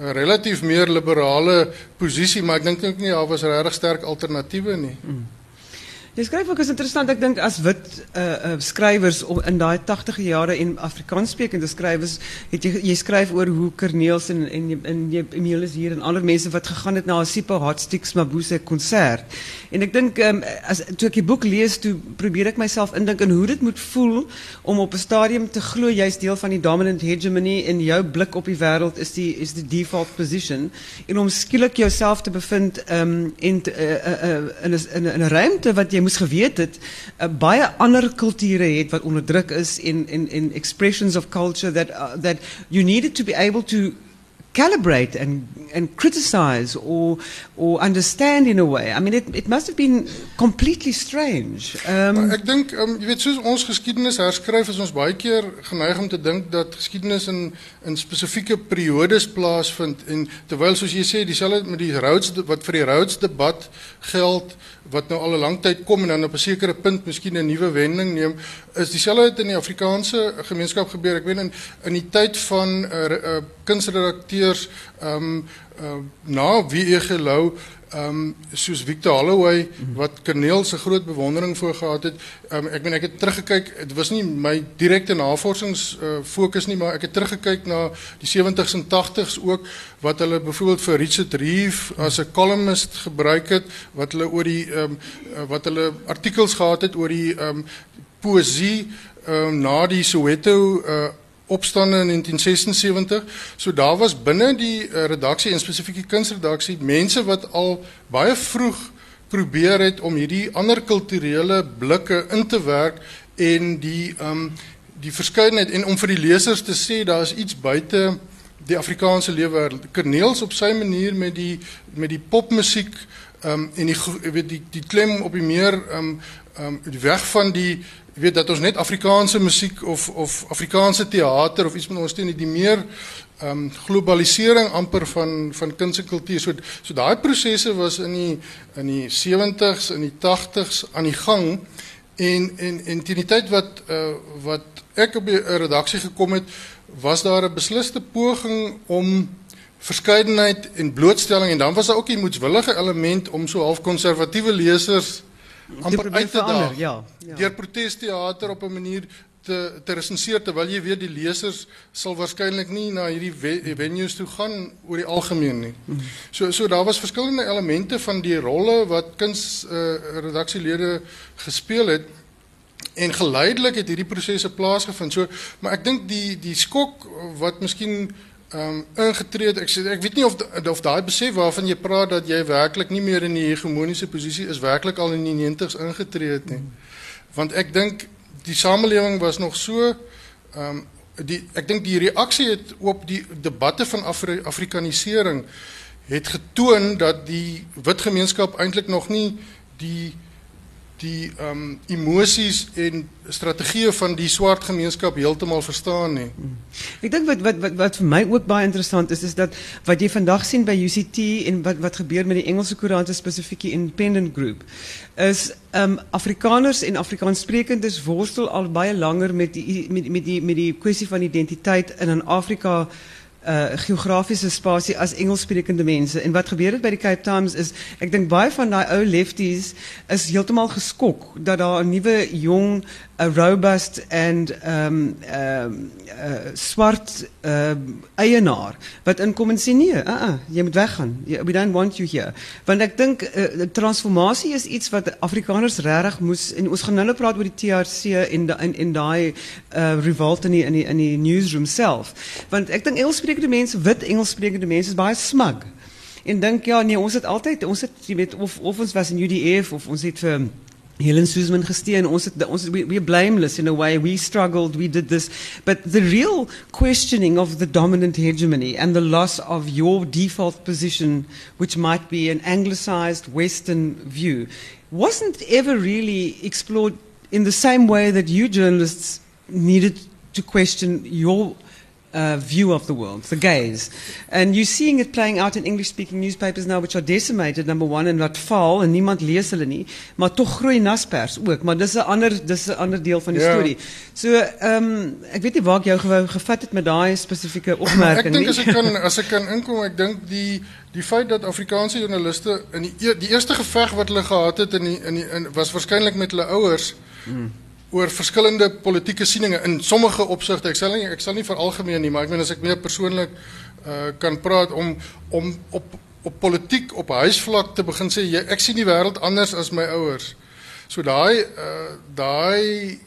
'n 0.00 0.12
relatief 0.12 0.62
meer 0.62 0.88
liberale 0.88 1.72
posisie 1.96 2.42
maar 2.42 2.56
ek 2.56 2.64
dink 2.64 2.84
ook 2.84 2.98
nie 2.98 3.10
daar 3.10 3.26
was 3.26 3.42
regtig 3.42 3.74
sterk 3.74 4.02
alternatiewe 4.02 4.76
nie. 4.76 4.96
Mm. 5.02 5.26
Je 6.16 6.24
schrijft 6.24 6.50
ook 6.50 6.58
is 6.58 6.68
interessant, 6.68 7.10
ik 7.10 7.20
denk 7.20 7.38
als 7.38 7.58
wit 7.58 8.04
eh, 8.12 8.52
eh, 8.52 8.60
schrijvers 8.60 9.24
in 9.44 9.58
de 9.58 9.78
80 9.84 10.20
jaren 10.20 10.58
in 10.58 10.78
Afrikaans 10.78 11.30
sprekende 11.30 11.66
schrijvers, 11.66 12.16
je, 12.82 12.94
schrijft 12.94 13.32
over 13.32 13.48
hoe 13.48 13.72
Corneels 13.76 14.28
en, 14.28 14.50
en, 14.50 14.80
en 14.82 15.10
je 15.10 15.66
hier 15.72 15.90
en 15.90 16.00
andere 16.00 16.24
mensen 16.24 16.50
wat 16.50 16.66
gegaan 16.66 16.94
het 16.94 17.04
naar 17.04 17.18
een 17.18 17.26
super 17.26 17.56
hartstiks 17.56 18.12
Mabuse 18.12 18.62
concert. 18.62 19.22
En 19.70 19.82
ik 19.82 19.92
denk, 19.92 20.18
ehm, 20.18 20.42
als 20.68 20.82
toen 20.96 21.08
ik 21.08 21.14
je 21.14 21.22
boek 21.22 21.44
lees, 21.44 21.78
probeer 22.16 22.46
ik 22.46 22.56
mezelf 22.56 22.94
in 22.94 23.04
denken 23.04 23.30
hoe 23.30 23.46
het 23.46 23.60
moet 23.60 23.80
voelen 23.80 24.24
om 24.62 24.78
op 24.78 24.92
een 24.92 24.98
stadium 24.98 25.50
te 25.50 25.60
gloeien, 25.60 25.94
jij 25.94 26.06
is 26.06 26.18
deel 26.18 26.36
van 26.36 26.48
die 26.48 26.60
dominant 26.60 27.00
hegemony 27.00 27.64
en 27.66 27.80
jouw 27.80 28.04
blik 28.04 28.34
op 28.34 28.44
die 28.44 28.56
wereld 28.56 28.98
is 28.98 29.12
die, 29.12 29.36
is 29.36 29.52
die 29.52 29.66
default 29.66 30.08
position. 30.14 30.72
En 31.06 31.18
om 31.18 31.28
skielik 31.28 31.76
jezelf 31.76 32.22
te 32.22 32.30
bevinden 32.30 32.86
ehm, 32.86 33.24
eh, 33.38 33.48
in, 33.48 33.62
in, 34.62 34.80
in, 34.92 35.04
een 35.04 35.28
ruimte 35.28 35.72
wat 35.72 35.92
je 35.92 36.04
moes 36.06 36.16
geweet 36.22 36.60
het 36.62 36.78
uh, 36.78 37.26
baie 37.38 37.66
ander 37.82 38.06
kulture 38.14 38.68
het 38.78 38.94
wat 38.94 39.06
onderdruk 39.08 39.50
is 39.50 39.78
in 39.78 40.06
in 40.08 40.28
in 40.30 40.52
expressions 40.54 41.16
of 41.18 41.28
culture 41.28 41.72
that 41.72 41.90
uh, 41.90 42.14
that 42.22 42.38
you 42.68 42.84
needed 42.84 43.14
to 43.14 43.24
be 43.24 43.34
able 43.34 43.64
to 43.64 43.90
calibrate 44.56 45.14
and 45.14 45.44
and 45.74 45.94
criticize 45.96 46.76
or 46.76 47.18
or 47.56 47.78
understand 47.80 48.46
in 48.48 48.58
a 48.58 48.64
way. 48.64 48.92
I 48.92 49.00
mean 49.00 49.14
it 49.14 49.26
it 49.34 49.48
must 49.48 49.66
have 49.66 49.76
been 49.76 50.08
completely 50.36 50.92
strange. 50.92 51.76
Um 51.86 52.30
ek 52.32 52.46
dink 52.48 52.72
um, 52.72 52.96
jy 53.00 53.10
weet 53.10 53.24
soos 53.24 53.40
ons 53.44 53.66
geskiedenis 53.68 54.20
herskryf 54.22 54.70
is 54.72 54.80
ons 54.80 54.94
baie 54.96 55.16
keer 55.20 55.50
geneig 55.68 56.00
om 56.00 56.08
te 56.08 56.20
dink 56.28 56.48
dat 56.54 56.78
geskiedenis 56.80 57.28
in 57.32 57.42
in 57.84 58.00
spesifieke 58.00 58.56
periodes 58.70 59.28
plaasvind 59.36 60.06
en 60.12 60.24
terwyl 60.48 60.78
soos 60.78 60.96
jy 60.96 61.04
sê 61.06 61.26
dieselfde 61.28 61.68
met 61.68 61.82
die 61.82 61.92
Rhodes 61.92 62.32
wat 62.48 62.64
vir 62.66 62.80
die 62.80 62.86
Rhodes 62.88 63.20
debat 63.20 63.68
geld 64.12 64.56
wat 64.90 65.08
nou 65.10 65.18
al 65.18 65.34
'n 65.34 65.40
lang 65.40 65.60
tyd 65.62 65.84
kom 65.84 66.02
en 66.02 66.08
dan 66.08 66.24
op 66.24 66.32
'n 66.32 66.38
sekere 66.38 66.74
punt 66.74 67.06
miskien 67.06 67.36
'n 67.36 67.46
nuwe 67.46 67.70
wending 67.70 68.14
neem, 68.14 68.34
is 68.76 68.90
dieselfde 68.90 69.42
in 69.42 69.48
die 69.54 69.56
Afrikaanse 69.56 70.34
gemeenskap 70.48 70.90
gebeur. 70.92 71.20
Ek 71.20 71.28
weet 71.28 71.44
in 71.46 71.52
in 71.84 71.96
die 71.98 72.08
tyd 72.12 72.36
van 72.48 72.84
uh, 72.84 73.06
uh, 73.16 73.38
kunsredakteurs 73.64 74.68
ehm 75.00 75.16
um, 75.16 75.48
uh, 75.80 75.96
na 76.24 76.50
wie 76.72 77.00
gelou 77.00 77.56
ehm 77.96 78.08
um, 78.08 78.34
soos 78.52 78.82
Victor 78.82 79.12
Holloway 79.12 79.68
wat 79.94 80.22
Corneel 80.24 80.64
se 80.64 80.78
groot 80.78 81.04
bewondering 81.04 81.58
voor 81.58 81.74
gehad 81.74 82.02
het. 82.02 82.14
Ehm 82.48 82.66
um, 82.66 82.72
ek 82.72 82.82
meen 82.82 82.92
ek 82.92 83.02
het 83.06 83.18
teruggekyk, 83.18 83.70
dit 83.78 83.94
was 83.94 84.10
nie 84.10 84.24
my 84.24 84.64
direkte 84.76 85.14
navorsings 85.14 85.98
uh, 86.02 86.18
fokus 86.22 86.66
nie, 86.66 86.76
maar 86.76 86.98
ek 86.98 87.06
het 87.06 87.12
teruggekyk 87.12 87.66
na 87.66 87.90
die 88.18 88.30
70s 88.30 88.74
en 88.74 88.84
80s 88.90 89.38
ook 89.42 89.68
wat 90.02 90.18
hulle 90.18 90.40
byvoorbeeld 90.40 90.82
vir 90.82 90.98
Richard 90.98 91.34
Reeve 91.34 91.94
as 91.96 92.18
'n 92.18 92.32
columnist 92.32 92.96
gebruik 93.06 93.48
het, 93.48 93.64
wat 93.92 94.12
hulle 94.12 94.28
oor 94.28 94.44
die 94.44 94.66
ehm 94.66 94.98
um, 95.36 95.46
wat 95.48 95.64
hulle 95.64 95.92
artikels 96.06 96.54
gehad 96.54 96.82
het 96.82 96.96
oor 96.96 97.08
die 97.08 97.34
ehm 97.34 97.62
um, 97.62 97.64
poesie 98.26 98.88
ehm 99.26 99.46
um, 99.46 99.62
na 99.62 99.86
die 99.90 100.02
Soweto 100.06 100.82
uh, 100.82 101.08
opstande 101.46 102.00
in 102.00 102.06
1976. 102.06 103.22
So 103.56 103.72
daar 103.72 103.96
was 103.96 104.14
binne 104.22 104.54
die 104.54 104.88
uh, 104.88 105.06
redaksie 105.06 105.52
en 105.52 105.62
spesifiek 105.62 106.02
die 106.02 106.10
kunsredaksie 106.10 106.76
mense 106.80 107.22
wat 107.26 107.48
al 107.52 107.78
baie 108.10 108.36
vroeg 108.36 108.78
probeer 109.30 109.82
het 109.82 110.00
om 110.00 110.14
hierdie 110.14 110.48
ander 110.54 110.82
kulturele 110.86 111.64
blikke 111.78 112.24
in 112.30 112.46
te 112.46 112.62
werk 112.62 113.02
en 113.34 113.78
die 113.82 114.14
um 114.22 114.50
die 115.02 115.12
verskeidenheid 115.12 115.74
en 115.76 115.84
om 115.84 115.98
vir 116.00 116.14
die 116.14 116.22
lesers 116.22 116.62
te 116.64 116.74
sê 116.74 117.02
daar 117.04 117.26
is 117.26 117.34
iets 117.36 117.58
buite 117.60 118.14
die 118.66 118.78
Afrikaanse 118.78 119.32
lewe. 119.34 119.68
Corneels 119.94 120.40
op 120.42 120.54
sy 120.56 120.72
manier 120.74 121.14
met 121.14 121.34
die 121.36 121.58
met 121.94 122.10
die 122.10 122.22
popmusiek 122.22 122.94
um 123.44 123.70
en 123.74 123.86
die 123.86 123.96
weet 124.22 124.48
die 124.48 124.62
die 124.70 124.82
klem 124.86 125.20
op 125.22 125.32
die 125.32 125.42
meer 125.42 125.82
um 125.92 126.20
um 126.58 126.80
die 126.84 127.00
weg 127.00 127.26
van 127.30 127.52
die 127.52 127.84
weet 128.16 128.34
dat 128.34 128.50
ons 128.50 128.60
net 128.60 128.76
Afrikaanse 128.76 129.40
musiek 129.40 129.82
of 129.84 130.08
of 130.08 130.44
Afrikaanse 130.48 131.08
teater 131.08 131.66
of 131.66 131.74
iets 131.74 131.88
met 131.88 131.98
ons 131.98 132.12
teen 132.12 132.32
die 132.36 132.46
meer 132.48 132.84
ehm 133.36 133.50
um, 133.50 133.64
globalisering 133.84 134.70
amper 134.72 135.04
van 135.06 135.50
van 135.52 135.74
kuns 135.76 135.98
en 135.98 136.06
kultuur. 136.08 136.40
So 136.40 136.54
so 136.82 136.94
daai 136.94 137.16
prosesse 137.20 137.74
was 137.76 137.98
in 137.98 138.12
die 138.12 138.38
in 138.80 138.86
die 138.86 139.08
70s 139.12 139.90
en 139.92 140.06
die 140.06 140.14
80s 140.24 140.86
aan 140.92 141.04
die 141.04 141.18
gang 141.18 141.60
en 142.16 142.50
en 142.56 142.80
en 142.84 143.02
teen 143.02 143.20
die 143.20 143.28
tyd 143.28 143.52
wat 143.52 143.82
uh, 143.90 144.14
wat 144.44 144.84
ek 144.94 145.20
op 145.20 145.26
die 145.28 145.36
redaksie 145.36 146.00
gekom 146.00 146.32
het, 146.32 146.48
was 147.00 147.22
daar 147.22 147.44
'n 147.44 147.54
besliste 147.54 148.00
poging 148.00 148.78
om 148.86 149.28
verskeidenheid 149.78 150.70
en 150.72 150.92
blootstelling 150.92 151.50
en 151.50 151.58
dan 151.58 151.74
was 151.74 151.86
daar 151.86 151.96
ook 151.96 152.08
'n 152.08 152.18
moetswillige 152.18 152.76
element 152.76 153.28
om 153.28 153.46
so 153.46 153.62
half 153.62 153.80
konservatiewe 153.80 154.52
lesers 154.52 155.22
amper 155.80 156.12
uit 156.12 156.30
te 156.30 156.38
daag. 156.38 156.76
Ja, 156.76 157.04
ja. 157.18 157.34
Deur 157.34 157.52
protesteater 157.52 158.50
op 158.50 158.62
'n 158.62 158.72
manier 158.72 159.04
te 159.46 159.80
te 159.84 159.92
resenseer 159.92 160.42
terwyl 160.42 160.70
jy 160.70 160.82
weet 160.82 161.00
die 161.00 161.12
lesers 161.12 161.64
sal 161.92 162.16
waarskynlik 162.18 162.70
nie 162.74 162.90
na 162.94 163.06
hierdie 163.06 163.32
venues 163.78 164.16
toe 164.18 164.26
gaan 164.26 164.72
oor 164.88 164.96
die 164.96 165.08
algemeen 165.16 165.60
nie. 165.60 165.74
So 166.30 166.50
so 166.50 166.68
daar 166.68 166.84
was 166.84 166.98
verskillende 167.02 167.46
elemente 167.46 167.98
van 168.02 168.20
die 168.20 168.38
rolle 168.42 168.86
wat 168.90 169.14
kuns 169.16 169.64
uh, 169.64 169.96
redaksielede 170.26 171.00
gespeel 171.46 171.86
het 171.94 172.08
en 172.94 173.12
geleidelik 173.12 173.74
het 173.74 173.88
hierdie 173.88 174.08
prosesse 174.08 174.50
plaasgevind. 174.50 175.12
So 175.12 175.26
maar 175.60 175.78
ek 175.78 175.84
dink 175.84 176.08
die 176.08 176.38
die 176.40 176.56
skok 176.58 177.06
wat 177.38 177.60
miskien 177.60 178.10
ehm 178.48 178.82
um, 178.96 179.06
ingetree 179.06 179.46
het. 179.50 179.58
Ek 179.58 179.70
sê 179.70 179.82
ek 179.90 180.02
weet 180.02 180.14
nie 180.14 180.26
of 180.26 180.36
of 180.70 180.80
daai 180.80 181.02
besef 181.02 181.34
waarvan 181.34 181.66
jy 181.66 181.74
praat 181.74 182.12
dat 182.14 182.28
jy 182.28 182.44
werklik 182.46 182.90
nie 182.94 183.02
meer 183.02 183.26
in 183.26 183.34
die 183.34 183.48
hegemoniese 183.48 184.06
posisie 184.06 184.46
is 184.46 184.62
werklik 184.62 184.98
al 185.02 185.16
in 185.16 185.24
die 185.26 185.34
90's 185.34 185.74
ingetree 185.74 186.36
het 186.36 186.50
nie. 186.50 186.62
Want 187.34 187.56
ek 187.58 187.72
dink 187.74 188.06
die 188.46 188.54
samelewing 188.54 189.18
was 189.20 189.38
nog 189.42 189.56
so 189.56 189.90
ehm 189.90 190.68
um, 190.68 190.84
die 191.16 191.40
ek 191.56 191.68
dink 191.68 191.84
die 191.84 191.98
reaksie 191.98 192.50
het 192.50 192.74
op 192.78 193.06
die 193.08 193.22
debatte 193.40 193.86
van 193.88 194.04
Afri 194.04 194.40
Afrikanisering 194.44 195.44
het 196.06 196.28
getoon 196.28 196.96
dat 197.00 197.24
die 197.26 197.64
wit 197.82 198.00
gemeenskap 198.04 198.58
eintlik 198.60 198.86
nog 198.86 199.08
nie 199.08 199.38
die 199.80 200.14
die 201.02 201.30
ehm 201.36 201.50
um, 201.50 201.78
emosies 201.92 202.66
en 202.74 203.02
strategieë 203.28 203.90
van 203.92 204.14
die 204.16 204.28
swart 204.32 204.64
gemeenskap 204.64 205.16
heeltemal 205.18 205.62
verstaan 205.62 206.14
nie. 206.16 206.28
Ek 207.04 207.10
dink 207.12 207.26
wat 207.28 207.42
wat 207.44 207.58
wat 207.64 207.74
wat 207.80 207.98
vir 208.00 208.08
my 208.12 208.22
ook 208.30 208.46
baie 208.48 208.64
interessant 208.68 209.10
is 209.10 209.24
is 209.26 209.34
dat 209.36 209.56
wat 209.88 210.00
jy 210.00 210.08
vandag 210.12 210.46
sien 210.46 210.64
by 210.64 210.76
UCT 210.76 211.18
en 211.50 211.60
wat 211.66 211.82
wat 211.84 212.00
gebeur 212.00 212.26
met 212.26 212.40
die 212.40 212.46
Engelse 212.52 212.78
koerante 212.80 213.16
spesifiek 213.16 213.66
die 213.66 213.74
Independent 213.76 214.32
Group 214.38 214.64
is 215.16 215.50
ehm 215.72 215.98
um, 215.98 215.98
Afrikaners 216.16 216.82
en 216.82 216.96
Afrikaanssprekendes 216.96 218.00
worstel 218.06 218.48
al 218.48 218.70
baie 218.70 218.94
langer 218.96 219.34
met 219.34 219.52
die 219.54 219.86
met 219.92 220.24
die 220.24 220.40
met 220.42 220.56
die 220.56 220.72
kwessie 220.72 221.08
van 221.08 221.22
identiteit 221.22 221.92
in 222.00 222.10
'n 222.16 222.24
Afrika 222.24 222.88
uh, 223.48 223.64
geografische 223.74 224.50
spatie 224.50 224.98
als 224.98 225.14
Engelssprekende 225.14 225.84
mensen. 225.84 226.22
En 226.22 226.32
wat 226.32 226.48
gebeurt 226.48 226.80
bij 226.80 226.90
de 226.90 226.96
Cape 226.96 227.20
Times 227.20 227.54
is, 227.54 227.70
ik 227.98 228.10
denk 228.10 228.28
bij 228.28 228.50
van 228.50 228.66
die 228.66 228.74
oude 228.74 229.06
lefties 229.06 229.72
is 230.06 230.28
helemaal 230.28 230.68
geskok 230.68 231.32
dat 231.38 231.58
daar 231.58 231.80
een 231.80 231.88
nieuwe 231.88 232.38
jong 232.38 232.84
a 233.18 233.28
robust 233.28 234.06
and 234.10 234.52
um 234.66 235.16
um 235.32 235.90
uh, 236.04 236.92
uh, 237.42 237.70
eienaar 238.14 238.76
wat 239.04 239.20
inkom 239.20 239.50
en 239.50 239.58
sê 239.58 239.72
nee, 239.72 239.94
uh 239.94 240.04
-uh, 240.04 240.34
jy 240.48 240.62
moet 240.62 240.74
weggaan. 240.74 241.24
We 241.24 241.52
don't 241.52 241.72
want 241.72 241.96
you 241.96 242.08
here. 242.08 242.32
Want 242.64 242.80
ek 242.80 242.96
dink 242.96 243.22
uh, 243.22 243.64
transformasie 243.72 244.52
is 244.54 244.64
iets 244.64 244.90
wat 244.90 245.20
Afrikaners 245.20 245.78
regtig 245.78 246.20
moes 246.20 246.52
en 246.54 246.68
ons 246.68 246.82
gaan 246.82 246.94
nou 246.94 247.14
praat 247.14 247.36
oor 247.36 247.48
die 247.48 247.54
TRC 247.54 248.12
en 248.30 248.46
in 248.60 248.74
in 248.74 248.92
daai 248.92 249.32
uh, 249.76 250.04
revolt 250.04 250.44
in 250.44 250.50
die, 250.50 250.64
in 250.64 250.72
die 250.72 250.84
in 250.84 250.96
die 250.96 251.16
newsroom 251.16 251.64
self. 251.66 252.12
Want 252.48 252.68
ek 252.70 252.84
dink 252.84 252.98
Engelssprekende 253.44 253.48
mense, 253.48 254.38
wit 254.50 254.66
mense 254.66 254.88
is 254.88 254.94
baie 254.94 255.14
smug. 255.14 255.66
En 256.24 256.40
dink 256.40 256.64
ja, 256.64 256.82
nee, 256.82 256.98
ons 256.98 257.14
het 257.14 257.24
altyd 257.24 257.62
ons 257.64 257.80
het 257.80 257.90
weet 258.06 258.34
of 258.34 258.58
of 258.58 258.78
ons 258.78 258.92
was 258.92 259.10
in 259.10 259.22
UDF 259.22 259.72
of 259.72 259.86
ons 259.86 260.02
het 260.02 260.18
vir 260.18 260.48
Helen 260.96 261.26
Suzman 261.26 261.62
ons 262.06 262.24
het 262.24 262.46
ons 262.46 262.68
we, 262.70 262.86
we're 262.86 263.02
blameless 263.02 263.58
in 263.58 263.68
a 263.68 263.74
way 263.74 264.00
we 264.00 264.16
struggled 264.16 264.76
we 264.76 264.88
did 264.88 265.08
this 265.08 265.28
but 265.64 265.78
the 265.84 266.00
real 266.00 266.48
questioning 266.70 267.38
of 267.38 267.58
the 267.58 267.66
dominant 267.66 268.16
hegemony 268.16 268.76
and 268.78 268.94
the 268.94 269.00
loss 269.00 269.38
of 269.40 269.68
your 269.68 270.06
default 270.06 270.64
position 270.64 271.26
which 271.58 271.76
might 271.76 272.08
be 272.08 272.30
an 272.30 272.40
anglicized 272.40 273.30
western 273.34 273.94
view 274.08 274.46
wasn't 274.90 275.42
ever 275.50 275.76
really 275.76 276.42
explored 276.42 276.94
in 277.30 277.44
the 277.44 277.52
same 277.52 277.86
way 277.86 278.10
that 278.10 278.28
you 278.28 278.48
journalists 278.48 279.20
needed 279.48 280.00
to 280.32 280.42
question 280.42 281.04
your 281.04 281.54
uh, 282.16 282.36
view 282.38 282.72
of 282.72 282.86
the 282.86 282.94
world, 282.94 283.22
the 283.24 283.36
gaze. 283.36 283.90
And 284.28 284.54
you're 284.54 284.64
seeing 284.64 285.00
it 285.00 285.12
playing 285.12 285.38
out 285.38 285.56
in 285.56 285.64
English 285.64 285.88
speaking 285.88 286.20
newspapers 286.20 286.66
now, 286.66 286.80
which 286.80 286.96
are 286.96 287.04
decimated, 287.04 287.66
number 287.66 287.84
one, 287.84 288.06
and 288.06 288.18
wat 288.18 288.38
val, 288.38 288.82
en 288.82 288.90
niemand 288.90 289.20
lees 289.20 289.50
hulle 289.50 289.66
nie, 289.66 289.86
maar 290.16 290.32
toch 290.32 290.56
groei 290.58 290.78
naspers 290.80 291.38
ook. 291.38 291.62
Maar 291.62 291.76
dis 291.76 291.94
'n 291.94 292.06
ander 292.06 292.46
dis 292.46 292.66
'n 292.66 292.76
ander 292.76 293.02
deel 293.02 293.20
van 293.20 293.32
die 293.32 293.42
ja. 293.42 293.52
storie. 293.52 293.76
So, 294.12 294.32
ehm 294.32 294.84
um, 294.84 295.16
ek 295.30 295.42
weet 295.42 295.54
nie 295.54 295.62
waar 295.62 295.78
ek 295.78 295.84
jou 295.84 295.98
gewou 295.98 296.26
gevat 296.26 296.60
het 296.60 296.72
met 296.72 296.84
daai 296.84 297.16
spesifieke 297.16 297.78
opmerking 297.84 298.34
nie. 298.34 298.46
Ek 298.46 298.46
dink 298.46 298.48
as 298.48 298.58
ek 298.58 298.72
kan 298.74 298.96
as 299.02 299.18
ek 299.18 299.28
kan 299.28 299.48
inkom, 299.48 299.84
ek 299.84 299.96
dink 299.96 300.28
die 300.28 300.62
die 300.92 301.02
feit 301.02 301.28
dat 301.28 301.44
Afrikaanse 301.44 301.98
joernaliste 301.98 302.62
in 302.72 302.82
die 302.82 302.94
e, 303.00 303.18
die 303.18 303.28
eerste 303.28 303.54
geveg 303.54 303.92
wat 303.92 304.08
hulle 304.08 304.22
gehad 304.22 304.58
het 304.58 304.74
in 304.74 304.84
die, 304.84 304.98
in 305.04 305.14
die 305.14 305.28
in 305.28 305.52
was 305.52 305.72
waarskynlik 305.72 306.14
met 306.14 306.30
hulle 306.30 306.48
ouers. 306.48 306.94
Hmm 307.24 307.52
oor 307.96 308.10
verskillende 308.12 308.70
politieke 308.84 309.24
sieninge 309.24 309.60
in 309.64 309.78
sommige 309.82 310.26
opsigte. 310.32 310.68
Ek 310.72 310.78
sal 310.78 310.96
nie 310.96 311.06
ek 311.08 311.22
sal 311.24 311.36
nie 311.36 311.46
vir 311.46 311.60
algemeen 311.62 312.02
nie, 312.04 312.12
maar 312.12 312.26
ek 312.26 312.34
meen 312.34 312.44
as 312.44 312.52
ek 312.54 312.64
meer 312.64 312.80
persoonlik 312.82 313.32
uh 313.86 314.10
kan 314.22 314.40
praat 314.42 314.74
om 314.74 314.96
om 315.30 315.52
op 315.70 315.96
op 316.26 316.40
politiek 316.42 316.90
op 316.98 317.12
huisvlak 317.22 317.74
te 317.74 317.84
begin 317.86 318.10
sê 318.10 318.24
jy 318.26 318.42
ek 318.50 318.60
sien 318.60 318.76
die 318.76 318.86
wêreld 318.88 319.20
anders 319.22 319.54
as 319.54 319.70
my 319.70 319.86
ouers. 319.94 320.34
So 320.90 321.02
daai 321.06 321.44
uh 321.44 321.92
daai 322.18 322.98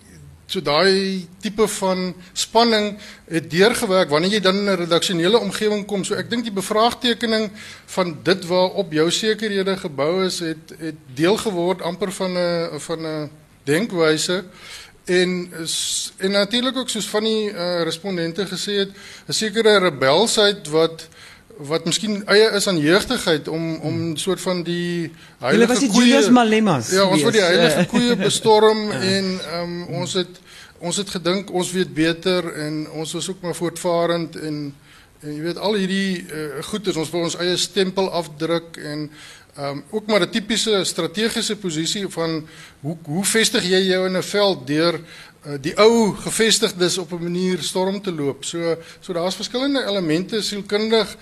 so 0.49 0.63
daai 0.65 1.27
tipe 1.43 1.67
van 1.67 2.13
spanning 2.33 2.95
het 3.29 3.49
deurgewerk 3.51 4.09
wanneer 4.09 4.37
jy 4.37 4.41
dan 4.41 4.57
in 4.63 4.71
'n 4.71 4.79
redaksionele 4.85 5.37
omgewing 5.37 5.85
kom. 5.85 6.03
So 6.03 6.15
ek 6.15 6.29
dink 6.29 6.43
die 6.43 6.55
bevraagtekening 6.61 7.51
van 7.85 8.17
dit 8.23 8.45
waarop 8.45 8.91
jou 8.91 9.11
sekerhede 9.11 9.77
gebou 9.77 10.25
is 10.25 10.39
het 10.39 10.73
het 10.79 10.97
deel 11.13 11.37
geword 11.37 11.81
amper 11.81 12.11
van 12.11 12.31
'n 12.37 12.79
van 12.79 12.99
'n 13.05 13.29
denkwyse 13.69 14.43
en 15.09 15.31
en 16.17 16.31
natuurlik 16.31 16.77
ook 16.77 16.89
soos 16.89 17.09
van 17.09 17.23
die 17.23 17.49
uh, 17.51 17.81
respondente 17.83 18.45
gesê 18.45 18.83
het 18.83 18.91
'n 19.27 19.33
sekere 19.33 19.79
rebelsheid 19.79 20.67
wat 20.67 21.07
wat 21.59 21.85
miskien 21.85 22.21
eie 22.25 22.51
is 22.55 22.67
aan 22.67 22.79
jeugtigheid 22.79 23.47
om 23.47 23.75
om 23.75 23.95
'n 24.11 24.17
soort 24.17 24.41
van 24.41 24.63
die 24.63 25.11
heilige 25.39 25.87
koeie 25.87 26.31
Malemas 26.31 26.91
Ja, 26.91 27.03
ons 27.03 27.21
word 27.21 27.33
die 27.33 27.43
heilige 27.43 27.85
koeie 27.93 28.15
bestorm 28.15 28.91
en 28.91 29.39
um, 29.53 29.83
ons 30.01 30.13
het 30.13 30.39
ons 30.79 30.97
het 30.97 31.09
gedink 31.09 31.51
ons 31.51 31.71
weet 31.71 31.93
beter 31.93 32.53
en 32.53 32.89
ons 32.89 33.13
was 33.13 33.29
ook 33.29 33.41
maar 33.41 33.55
voortvarend 33.55 34.35
en 34.35 34.75
en 35.19 35.33
jy 35.35 35.41
weet 35.41 35.57
al 35.57 35.73
hierdie 35.75 36.23
uh, 36.31 36.63
goeders 36.63 36.95
ons 36.95 37.09
wil 37.11 37.25
ons 37.27 37.35
eie 37.43 37.57
stempel 37.57 38.07
afdruk 38.11 38.77
en 38.77 39.09
Um, 39.59 39.83
ook 39.89 40.05
maar 40.07 40.21
'n 40.21 40.29
tipiese 40.29 40.83
strategiese 40.83 41.55
posisie 41.55 42.07
van 42.07 42.47
hoe 42.79 42.97
hoe 43.03 43.25
vestig 43.25 43.63
jy 43.63 43.81
jou 43.91 44.05
in 44.07 44.17
'n 44.17 44.23
veld 44.23 44.67
deur 44.67 44.93
uh, 44.93 45.53
die 45.61 45.75
ou 45.75 46.15
gevestigdes 46.15 46.97
op 46.97 47.11
'n 47.11 47.23
manier 47.23 47.61
storm 47.61 48.01
te 48.01 48.11
loop. 48.11 48.45
So 48.45 48.77
so 48.99 49.13
daar's 49.13 49.35
verskillende 49.35 49.83
elemente 49.85 50.41
sielkundig 50.41 51.17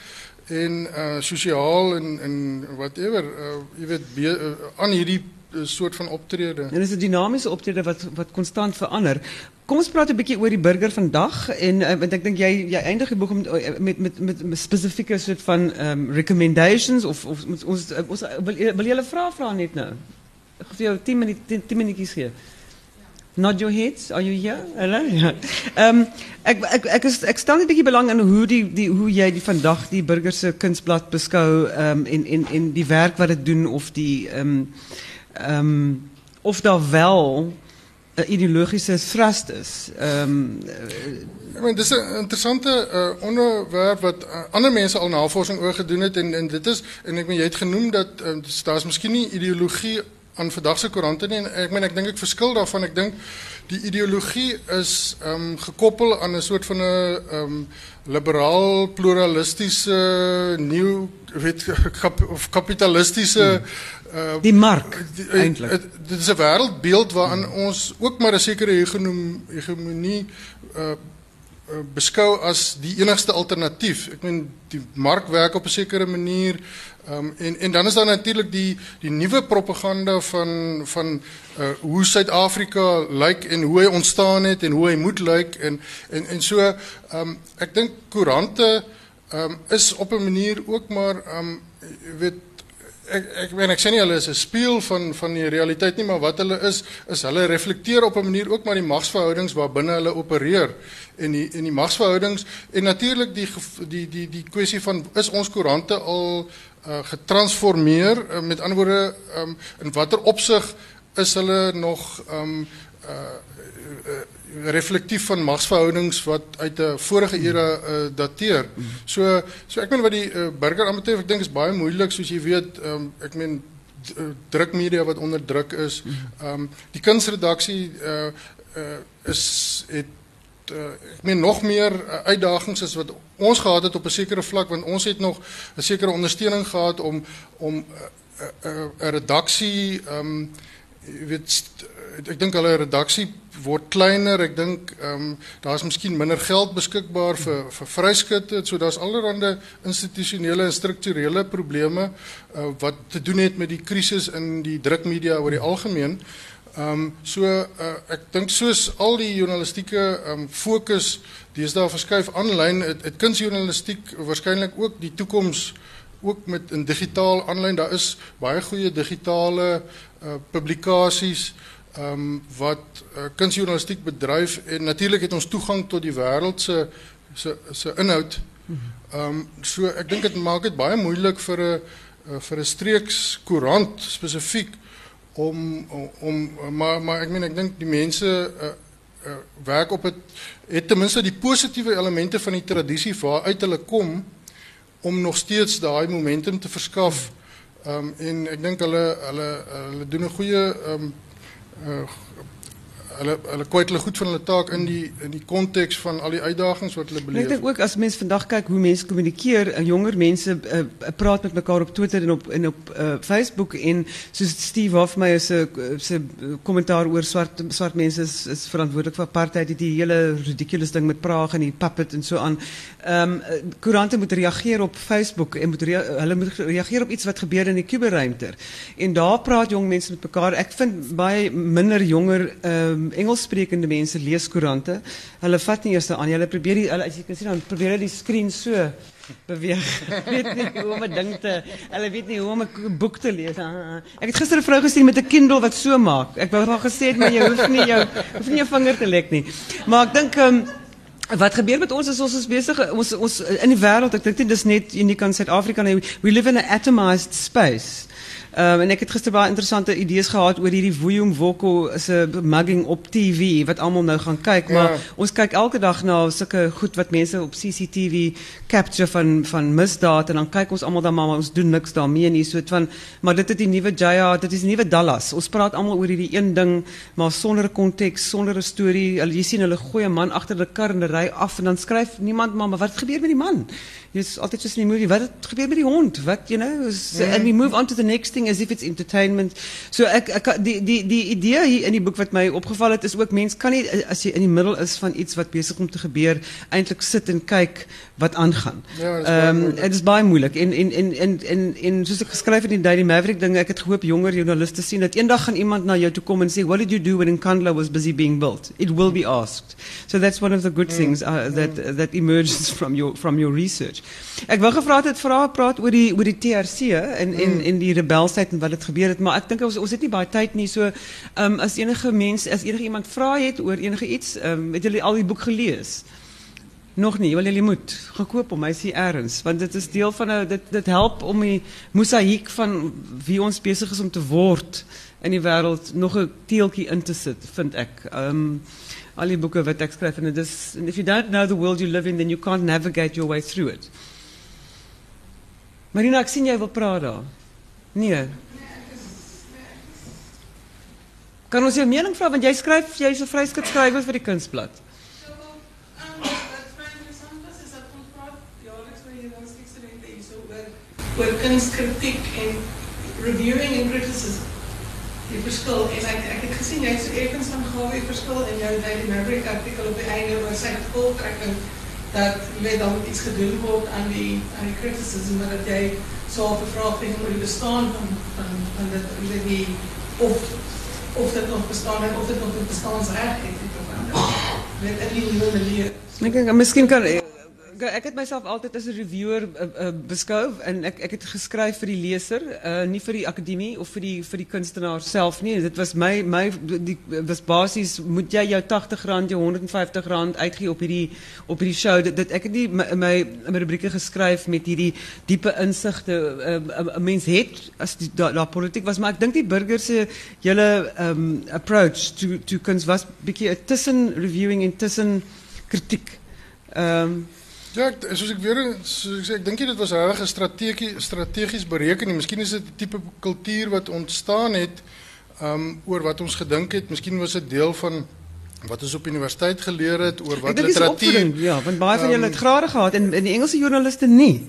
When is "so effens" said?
367.04-367.50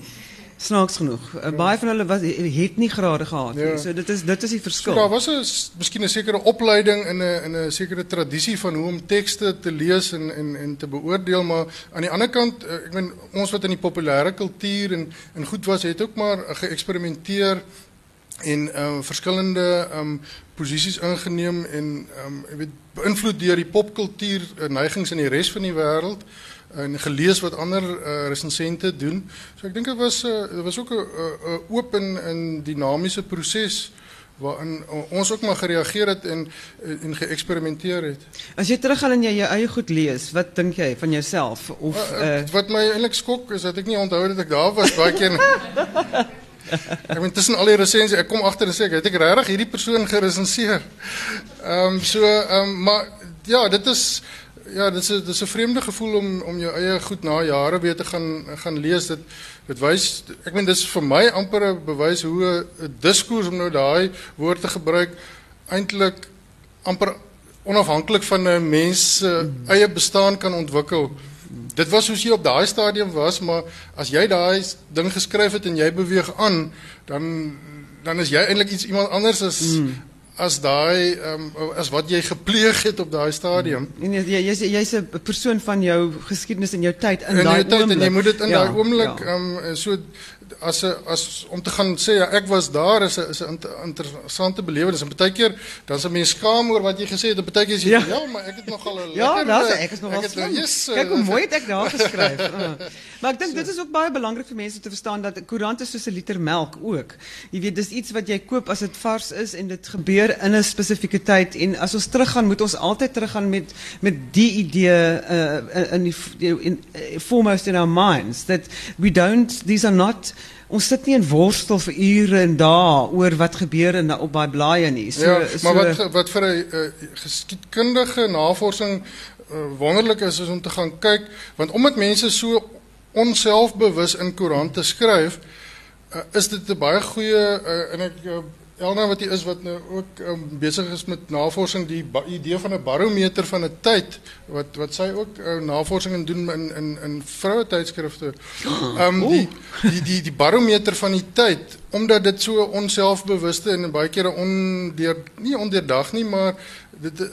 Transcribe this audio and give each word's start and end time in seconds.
Snaaks 0.58 0.96
genoeg. 0.96 1.20
Ja. 1.42 1.52
Baie 1.54 1.78
van 1.78 1.88
hulle 1.88 2.04
was 2.04 2.20
het 2.20 2.76
nie 2.76 2.88
grade 2.90 3.26
gehad 3.26 3.54
nie. 3.54 3.64
Ja. 3.64 3.76
So 3.78 3.92
dit 3.94 4.08
is 4.08 4.24
dit 4.26 4.42
is 4.42 4.50
die 4.50 4.60
verskil. 4.60 4.92
So 4.92 4.98
daar 4.98 5.08
was 5.08 5.28
'n 5.28 5.44
miskien 5.78 6.02
'n 6.02 6.08
sekere 6.08 6.42
opleiding 6.42 7.06
in 7.06 7.22
'n 7.22 7.44
in 7.44 7.56
'n 7.56 7.70
sekere 7.70 8.06
tradisie 8.06 8.58
van 8.58 8.74
hoe 8.74 8.86
om 8.86 9.06
tekste 9.06 9.56
te 9.60 9.72
lees 9.72 10.12
en 10.12 10.34
en 10.34 10.56
en 10.56 10.76
te 10.76 10.86
beoordeel, 10.86 11.42
maar 11.42 11.66
aan 11.92 12.00
die 12.00 12.10
ander 12.10 12.28
kant, 12.28 12.64
eh, 12.64 12.74
ek 12.74 12.92
meen 12.92 13.12
ons 13.32 13.50
wat 13.50 13.64
in 13.64 13.70
die 13.70 13.90
populêre 13.90 14.34
kultuur 14.34 14.92
en 14.92 15.12
en 15.34 15.46
goed 15.46 15.64
was, 15.64 15.82
het 15.82 16.02
ook 16.02 16.14
maar 16.14 16.38
geëksperimenteer 16.38 17.62
en 18.42 18.74
ehm 18.74 18.94
um, 18.94 19.04
verskillende 19.04 19.88
ehm 19.90 20.00
um, 20.00 20.20
posisies 20.54 20.98
ingeneem 20.98 21.64
en 21.64 22.06
ehm 22.16 22.26
um, 22.26 22.44
jy 22.50 22.56
weet 22.56 22.74
beïnvloed 22.94 23.38
deur 23.38 23.56
die 23.56 23.72
popkultuur 23.72 24.42
neigings 24.68 25.10
in 25.10 25.16
die 25.16 25.28
res 25.28 25.52
van 25.52 25.62
die 25.62 25.74
wêreld 25.74 26.24
en 26.74 26.98
gelees 27.00 27.40
wat 27.40 27.56
ander 27.56 27.82
uh, 27.82 28.28
resensente 28.28 28.96
doen. 28.96 29.22
So 29.56 29.66
ek 29.66 29.74
dink 29.74 29.86
dit 29.86 29.96
was 29.96 30.24
'n 30.24 30.58
uh, 30.58 30.62
was 30.62 30.78
ook 30.78 30.90
'n 30.90 30.94
uh, 30.94 31.58
oop 31.68 31.94
en, 31.94 32.22
en 32.24 32.62
dinamiese 32.62 33.22
proses 33.22 33.92
waarin 34.38 34.84
ons 35.10 35.32
ook 35.32 35.40
maar 35.40 35.56
gereageer 35.56 36.06
het 36.06 36.24
en 36.24 36.48
en 37.02 37.16
geëksperimenteer 37.16 38.02
het. 38.02 38.20
As 38.54 38.68
jy 38.68 38.78
teruggaan 38.78 39.10
en 39.10 39.22
jy 39.22 39.32
jou 39.40 39.48
eie 39.50 39.68
goed 39.68 39.90
lees, 39.90 40.30
wat 40.30 40.54
dink 40.56 40.76
jy 40.78 40.96
van 40.98 41.12
jouself 41.12 41.70
of 41.70 41.96
uh, 42.12 42.20
uh, 42.20 42.42
wat 42.52 42.68
my 42.68 42.84
eintlik 42.92 43.14
skok 43.14 43.50
is 43.50 43.62
dat 43.66 43.76
ek 43.76 43.86
nie 43.86 43.98
onthou 43.98 44.28
dat 44.28 44.38
ek 44.38 44.48
daar 44.48 44.74
was 44.74 44.94
baie 44.94 45.12
keer 45.12 45.34
Ek 47.08 47.16
weet 47.16 47.32
tussen 47.34 47.56
al 47.56 47.70
die 47.70 47.78
resensies, 47.80 48.12
ek 48.20 48.28
kom 48.28 48.44
agter 48.44 48.68
en 48.68 48.76
sê 48.76 48.88
ek 48.88 48.98
het 48.98 49.06
ek 49.08 49.14
regtig 49.22 49.46
hierdie 49.54 49.70
persoon 49.72 50.02
geresenseer. 50.08 50.82
Ehm 51.62 51.96
um, 51.96 52.02
so 52.04 52.20
ehm 52.24 52.68
um, 52.68 52.74
maar 52.84 53.08
ja, 53.48 53.68
dit 53.72 53.86
is 53.86 54.02
ja, 54.74 54.90
dit 54.90 55.02
is 55.02 55.06
dit 55.06 55.28
is 55.28 55.42
'n 55.42 55.46
vreemde 55.46 55.80
gevoel 55.80 56.16
om 56.16 56.42
om 56.42 56.58
jou 56.58 56.72
eie 56.74 57.00
goed 57.00 57.22
na 57.22 57.42
jare 57.42 57.80
weer 57.80 57.96
te 57.96 58.04
gaan 58.04 58.44
gaan 58.56 58.78
lees. 58.78 59.06
Dit 59.06 59.18
dit 59.66 59.78
wys 59.78 60.22
ek 60.44 60.52
meen 60.54 60.64
dis 60.64 60.88
vir 60.88 61.02
my 61.02 61.26
amper 61.28 61.62
'n 61.62 61.84
bewys 61.84 62.22
hoe 62.22 62.64
'n 62.80 62.96
diskurs 63.00 63.46
om 63.46 63.56
nou 63.56 63.70
daai 63.70 64.10
woord 64.34 64.60
te 64.60 64.68
gebruik 64.68 65.10
eintlik 65.68 66.28
amper 66.82 67.14
onafhanklik 67.64 68.22
van 68.22 68.48
'n 68.48 68.68
mens 68.68 69.16
se 69.16 69.50
eie 69.66 69.88
bestaan 69.88 70.38
kan 70.38 70.54
ontwikkel. 70.54 71.12
Dit 71.74 71.88
was 71.88 72.04
soos 72.04 72.22
jy 72.22 72.30
op 72.30 72.44
daai 72.44 72.66
stadium 72.66 73.10
was, 73.10 73.40
maar 73.40 73.62
as 73.94 74.08
jy 74.08 74.26
daai 74.26 74.64
ding 74.88 75.12
geskryf 75.12 75.52
het 75.52 75.66
en 75.66 75.76
jy 75.76 75.92
beweeg 75.92 76.36
aan, 76.36 76.72
dan 77.04 77.56
dan 78.02 78.20
is 78.20 78.28
jy 78.28 78.40
eintlik 78.40 78.70
iets 78.70 78.86
iemand 78.86 79.08
anders 79.08 79.42
as 79.42 79.60
mm 79.60 80.07
as 80.38 80.60
daai 80.62 81.18
um, 81.32 81.50
as 81.76 81.90
wat 81.90 82.10
jy 82.10 82.20
gepleeg 82.22 82.82
het 82.86 83.00
op 83.02 83.10
daai 83.10 83.32
stadium. 83.34 83.88
Nee, 83.98 84.08
nee 84.08 84.22
jy 84.22 84.42
jy's 84.46 84.62
jy's 84.62 84.92
'n 84.94 85.20
persoon 85.22 85.60
van 85.60 85.82
jou 85.82 86.12
geskiedenis 86.30 86.72
en 86.72 86.82
jou 86.82 86.94
tyd 86.94 87.26
in 87.28 87.42
daai 87.44 87.64
oomblik. 87.66 87.98
En 87.98 88.04
jy 88.06 88.10
moet 88.10 88.24
dit 88.24 88.40
in 88.40 88.48
ja, 88.48 88.64
daai 88.64 88.76
oomblik 88.78 89.24
ja. 89.24 89.34
um, 89.34 89.76
so 89.76 89.98
as 90.60 90.82
'n 90.82 90.94
as 91.06 91.46
om 91.50 91.62
te 91.62 91.70
gaan 91.70 91.96
sê 91.96 92.12
ja, 92.18 92.26
ek 92.30 92.46
was 92.46 92.70
daar 92.70 93.02
is 93.02 93.18
'n 93.18 93.30
is 93.30 93.40
'n 93.42 93.58
interessante 93.84 94.62
belewenis. 94.62 95.02
En 95.02 95.10
baie 95.16 95.32
keer 95.32 95.52
dan 95.84 96.00
se 96.00 96.10
mense 96.10 96.36
skaam 96.36 96.70
oor 96.70 96.82
wat 96.82 96.98
jy 96.98 97.06
gesê 97.06 97.28
het. 97.28 97.38
En 97.38 97.44
baie 97.44 97.66
keer 97.66 97.78
sê 97.78 97.82
jy 97.82 97.90
ja. 97.90 98.04
ja, 98.06 98.26
maar 98.26 98.44
ek 98.44 98.56
het 98.56 98.66
nogal 98.66 98.98
'n 98.98 99.14
Ja, 99.14 99.44
daar's 99.44 99.70
ek 99.70 99.90
is 99.90 100.00
nogal 100.00 100.22
slim. 100.22 100.52
Yes, 100.54 100.84
Kyk 100.94 101.08
hoe 101.08 101.22
mooi 101.22 101.42
het 101.42 101.52
ek 101.52 101.66
daar 101.66 101.90
geskryf. 101.90 102.40
uh. 102.40 102.72
Maar 103.20 103.32
ek 103.32 103.38
dink 103.38 103.50
so. 103.50 103.56
dit 103.56 103.68
is 103.68 103.78
ook 103.78 103.90
baie 103.90 104.10
belangrik 104.10 104.46
vir 104.46 104.56
mense 104.56 104.80
te 104.80 104.88
verstaan 104.88 105.22
dat 105.22 105.36
'n 105.36 105.44
koerant 105.44 105.80
is 105.80 105.90
soos 105.90 106.06
'n 106.06 106.14
liter 106.14 106.40
melk 106.40 106.78
ook. 106.82 107.14
Jy 107.50 107.60
weet 107.60 107.74
dis 107.74 107.88
iets 107.88 108.10
wat 108.10 108.28
jy 108.28 108.38
koop 108.38 108.68
as 108.68 108.78
dit 108.78 108.96
vars 108.96 109.32
is 109.32 109.54
en 109.54 109.68
dit 109.68 109.88
gebeur 109.88 110.27
in 110.28 110.54
'n 110.54 110.64
spesifieke 110.64 111.22
tyd 111.22 111.56
en 111.56 111.76
as 111.76 111.94
ons 111.94 112.06
teruggaan 112.06 112.46
moet 112.46 112.60
ons 112.60 112.76
altyd 112.76 113.12
teruggaan 113.12 113.48
met 113.48 113.72
met 114.00 114.14
die 114.32 114.52
idee 114.64 114.98
uh, 115.30 115.92
in 115.92 116.02
die 116.02 116.14
in, 116.38 116.84
in 116.92 117.20
foremost 117.20 117.66
in 117.66 117.76
our 117.76 117.88
minds 117.88 118.44
that 118.44 118.66
we 118.96 119.10
don't 119.10 119.66
these 119.66 119.86
are 119.86 119.94
not 119.94 120.32
ons 120.68 120.88
sit 120.92 121.06
nie 121.08 121.16
in 121.16 121.24
worstel 121.24 121.80
vir 121.80 121.96
ure 121.96 122.40
en 122.44 122.56
dae 122.60 123.08
oor 123.16 123.36
wat 123.40 123.56
gebeur 123.62 123.96
in 124.02 124.12
op 124.12 124.32
daai 124.32 124.48
blaaie 124.52 124.90
nie. 124.92 125.08
So, 125.12 125.24
ja, 125.24 125.38
maar 125.64 125.94
so, 125.94 126.08
wat 126.08 126.12
wat 126.12 126.30
vir 126.30 126.44
'n 126.44 126.64
uh, 126.72 126.88
geskiedkundige 127.22 128.28
navorsing 128.28 129.00
uh, 129.00 129.78
wonderlik 129.78 130.20
is 130.20 130.40
is 130.40 130.48
om 130.48 130.60
te 130.60 130.70
gaan 130.70 130.92
kyk 130.98 131.24
want 131.56 131.70
omdat 131.70 131.96
mense 131.96 132.30
so 132.30 132.60
onselfbewus 133.12 134.14
in 134.14 134.34
koerante 134.34 134.82
skryf, 134.82 135.38
uh, 136.14 136.20
is 136.32 136.48
dit 136.48 136.68
'n 136.68 136.78
baie 136.78 137.00
goeie 137.00 137.60
uh, 137.64 137.92
en 137.92 138.00
ek 138.00 138.12
uh, 138.24 138.44
Elna 138.78 139.06
wat 139.10 139.20
jy 139.20 139.28
is 139.34 139.42
wat 139.42 139.62
nou 139.66 139.76
ook 139.98 140.20
um, 140.22 140.44
besig 140.60 140.86
is 140.94 141.04
met 141.10 141.30
navorsing 141.34 141.86
die 141.88 142.04
idee 142.30 142.58
van 142.62 142.74
'n 142.74 142.82
barometer 142.82 143.46
van 143.46 143.64
'n 143.64 143.78
tyd 143.80 144.20
wat 144.46 144.76
wat 144.76 144.94
sy 144.94 145.10
ook 145.14 145.38
uh, 145.38 145.58
navorsing 145.60 146.26
doen 146.26 146.50
in 146.52 146.74
in 146.76 146.98
in 147.02 147.22
vroue 147.24 147.66
tydskrifte. 147.66 148.32
Ehm 148.96 149.22
um, 149.22 149.28
die, 149.28 149.48
die 149.82 150.02
die 150.02 150.22
die 150.22 150.32
barometer 150.32 150.94
van 150.94 151.12
die 151.12 151.24
tyd 151.32 151.78
omdat 151.90 152.24
dit 152.24 152.42
so 152.42 152.62
onselfbewuste 152.62 153.70
en 153.70 153.90
baie 153.90 154.08
kere 154.08 154.30
ondeur 154.30 155.16
nie 155.40 155.56
onderdag 155.58 156.12
nie 156.12 156.24
maar 156.24 156.54
dit 157.00 157.20
eh, 157.20 157.28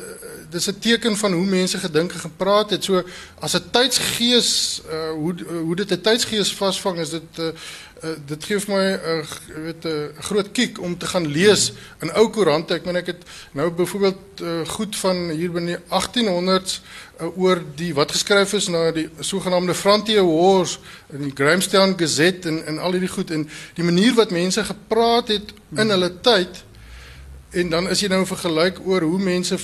dis 0.49 0.67
'n 0.67 0.79
teken 0.79 1.17
van 1.17 1.33
hoe 1.33 1.45
mense 1.45 1.77
gedink 1.77 2.13
en 2.13 2.19
gepraat 2.19 2.69
het. 2.69 2.83
So 2.83 3.03
as 3.39 3.53
'n 3.53 3.69
tydsgees 3.71 4.81
uh, 4.91 5.09
hoe 5.09 5.35
hoe 5.63 5.75
dit 5.75 5.91
'n 5.91 6.01
tydsgees 6.01 6.53
vasvang 6.53 6.99
is 6.99 7.09
dit 7.09 7.39
uh, 7.39 7.45
uh, 7.45 8.09
dit 8.25 8.43
gee 8.43 8.59
vir 8.59 8.75
my 8.75 8.85
'n 8.85 8.99
uh, 9.19 9.63
weet 9.63 9.83
'n 9.83 9.87
uh, 9.87 10.19
groot 10.19 10.51
kiek 10.51 10.81
om 10.81 10.97
te 10.97 11.05
gaan 11.05 11.27
lees 11.27 11.71
in 11.99 12.13
ou 12.13 12.29
koerante. 12.29 12.73
Ek 12.73 12.85
meen 12.85 12.95
ek 12.95 13.05
het 13.05 13.23
nou 13.51 13.71
byvoorbeeld 13.71 14.41
uh, 14.41 14.67
goed 14.67 14.95
van 14.95 15.29
hier 15.29 15.51
binne 15.51 15.79
1800s 15.89 16.81
uh, 17.21 17.37
oor 17.37 17.61
die 17.75 17.93
wat 17.93 18.11
geskryf 18.11 18.53
is 18.53 18.67
na 18.67 18.91
die 18.91 19.09
sogenaamde 19.19 19.73
Frontier 19.73 20.23
Wars 20.23 20.79
in 21.09 21.21
die 21.21 21.33
Grahamstown 21.33 21.97
Gazette 21.97 22.47
en 22.47 22.65
en 22.65 22.77
al 22.79 22.91
hierdie 22.91 23.15
goed 23.15 23.31
en 23.31 23.49
die 23.73 23.83
manier 23.83 24.13
wat 24.13 24.31
mense 24.31 24.63
gepraat 24.63 25.27
het 25.27 25.53
in 25.75 25.89
hulle 25.89 26.11
tyd 26.21 26.64
en 27.55 27.69
dan 27.69 27.89
is 27.89 28.01
jy 28.03 28.09
nou 28.11 28.25
vergelyk 28.27 28.79
oor 28.83 29.05
hoe 29.07 29.19
mense 29.19 29.57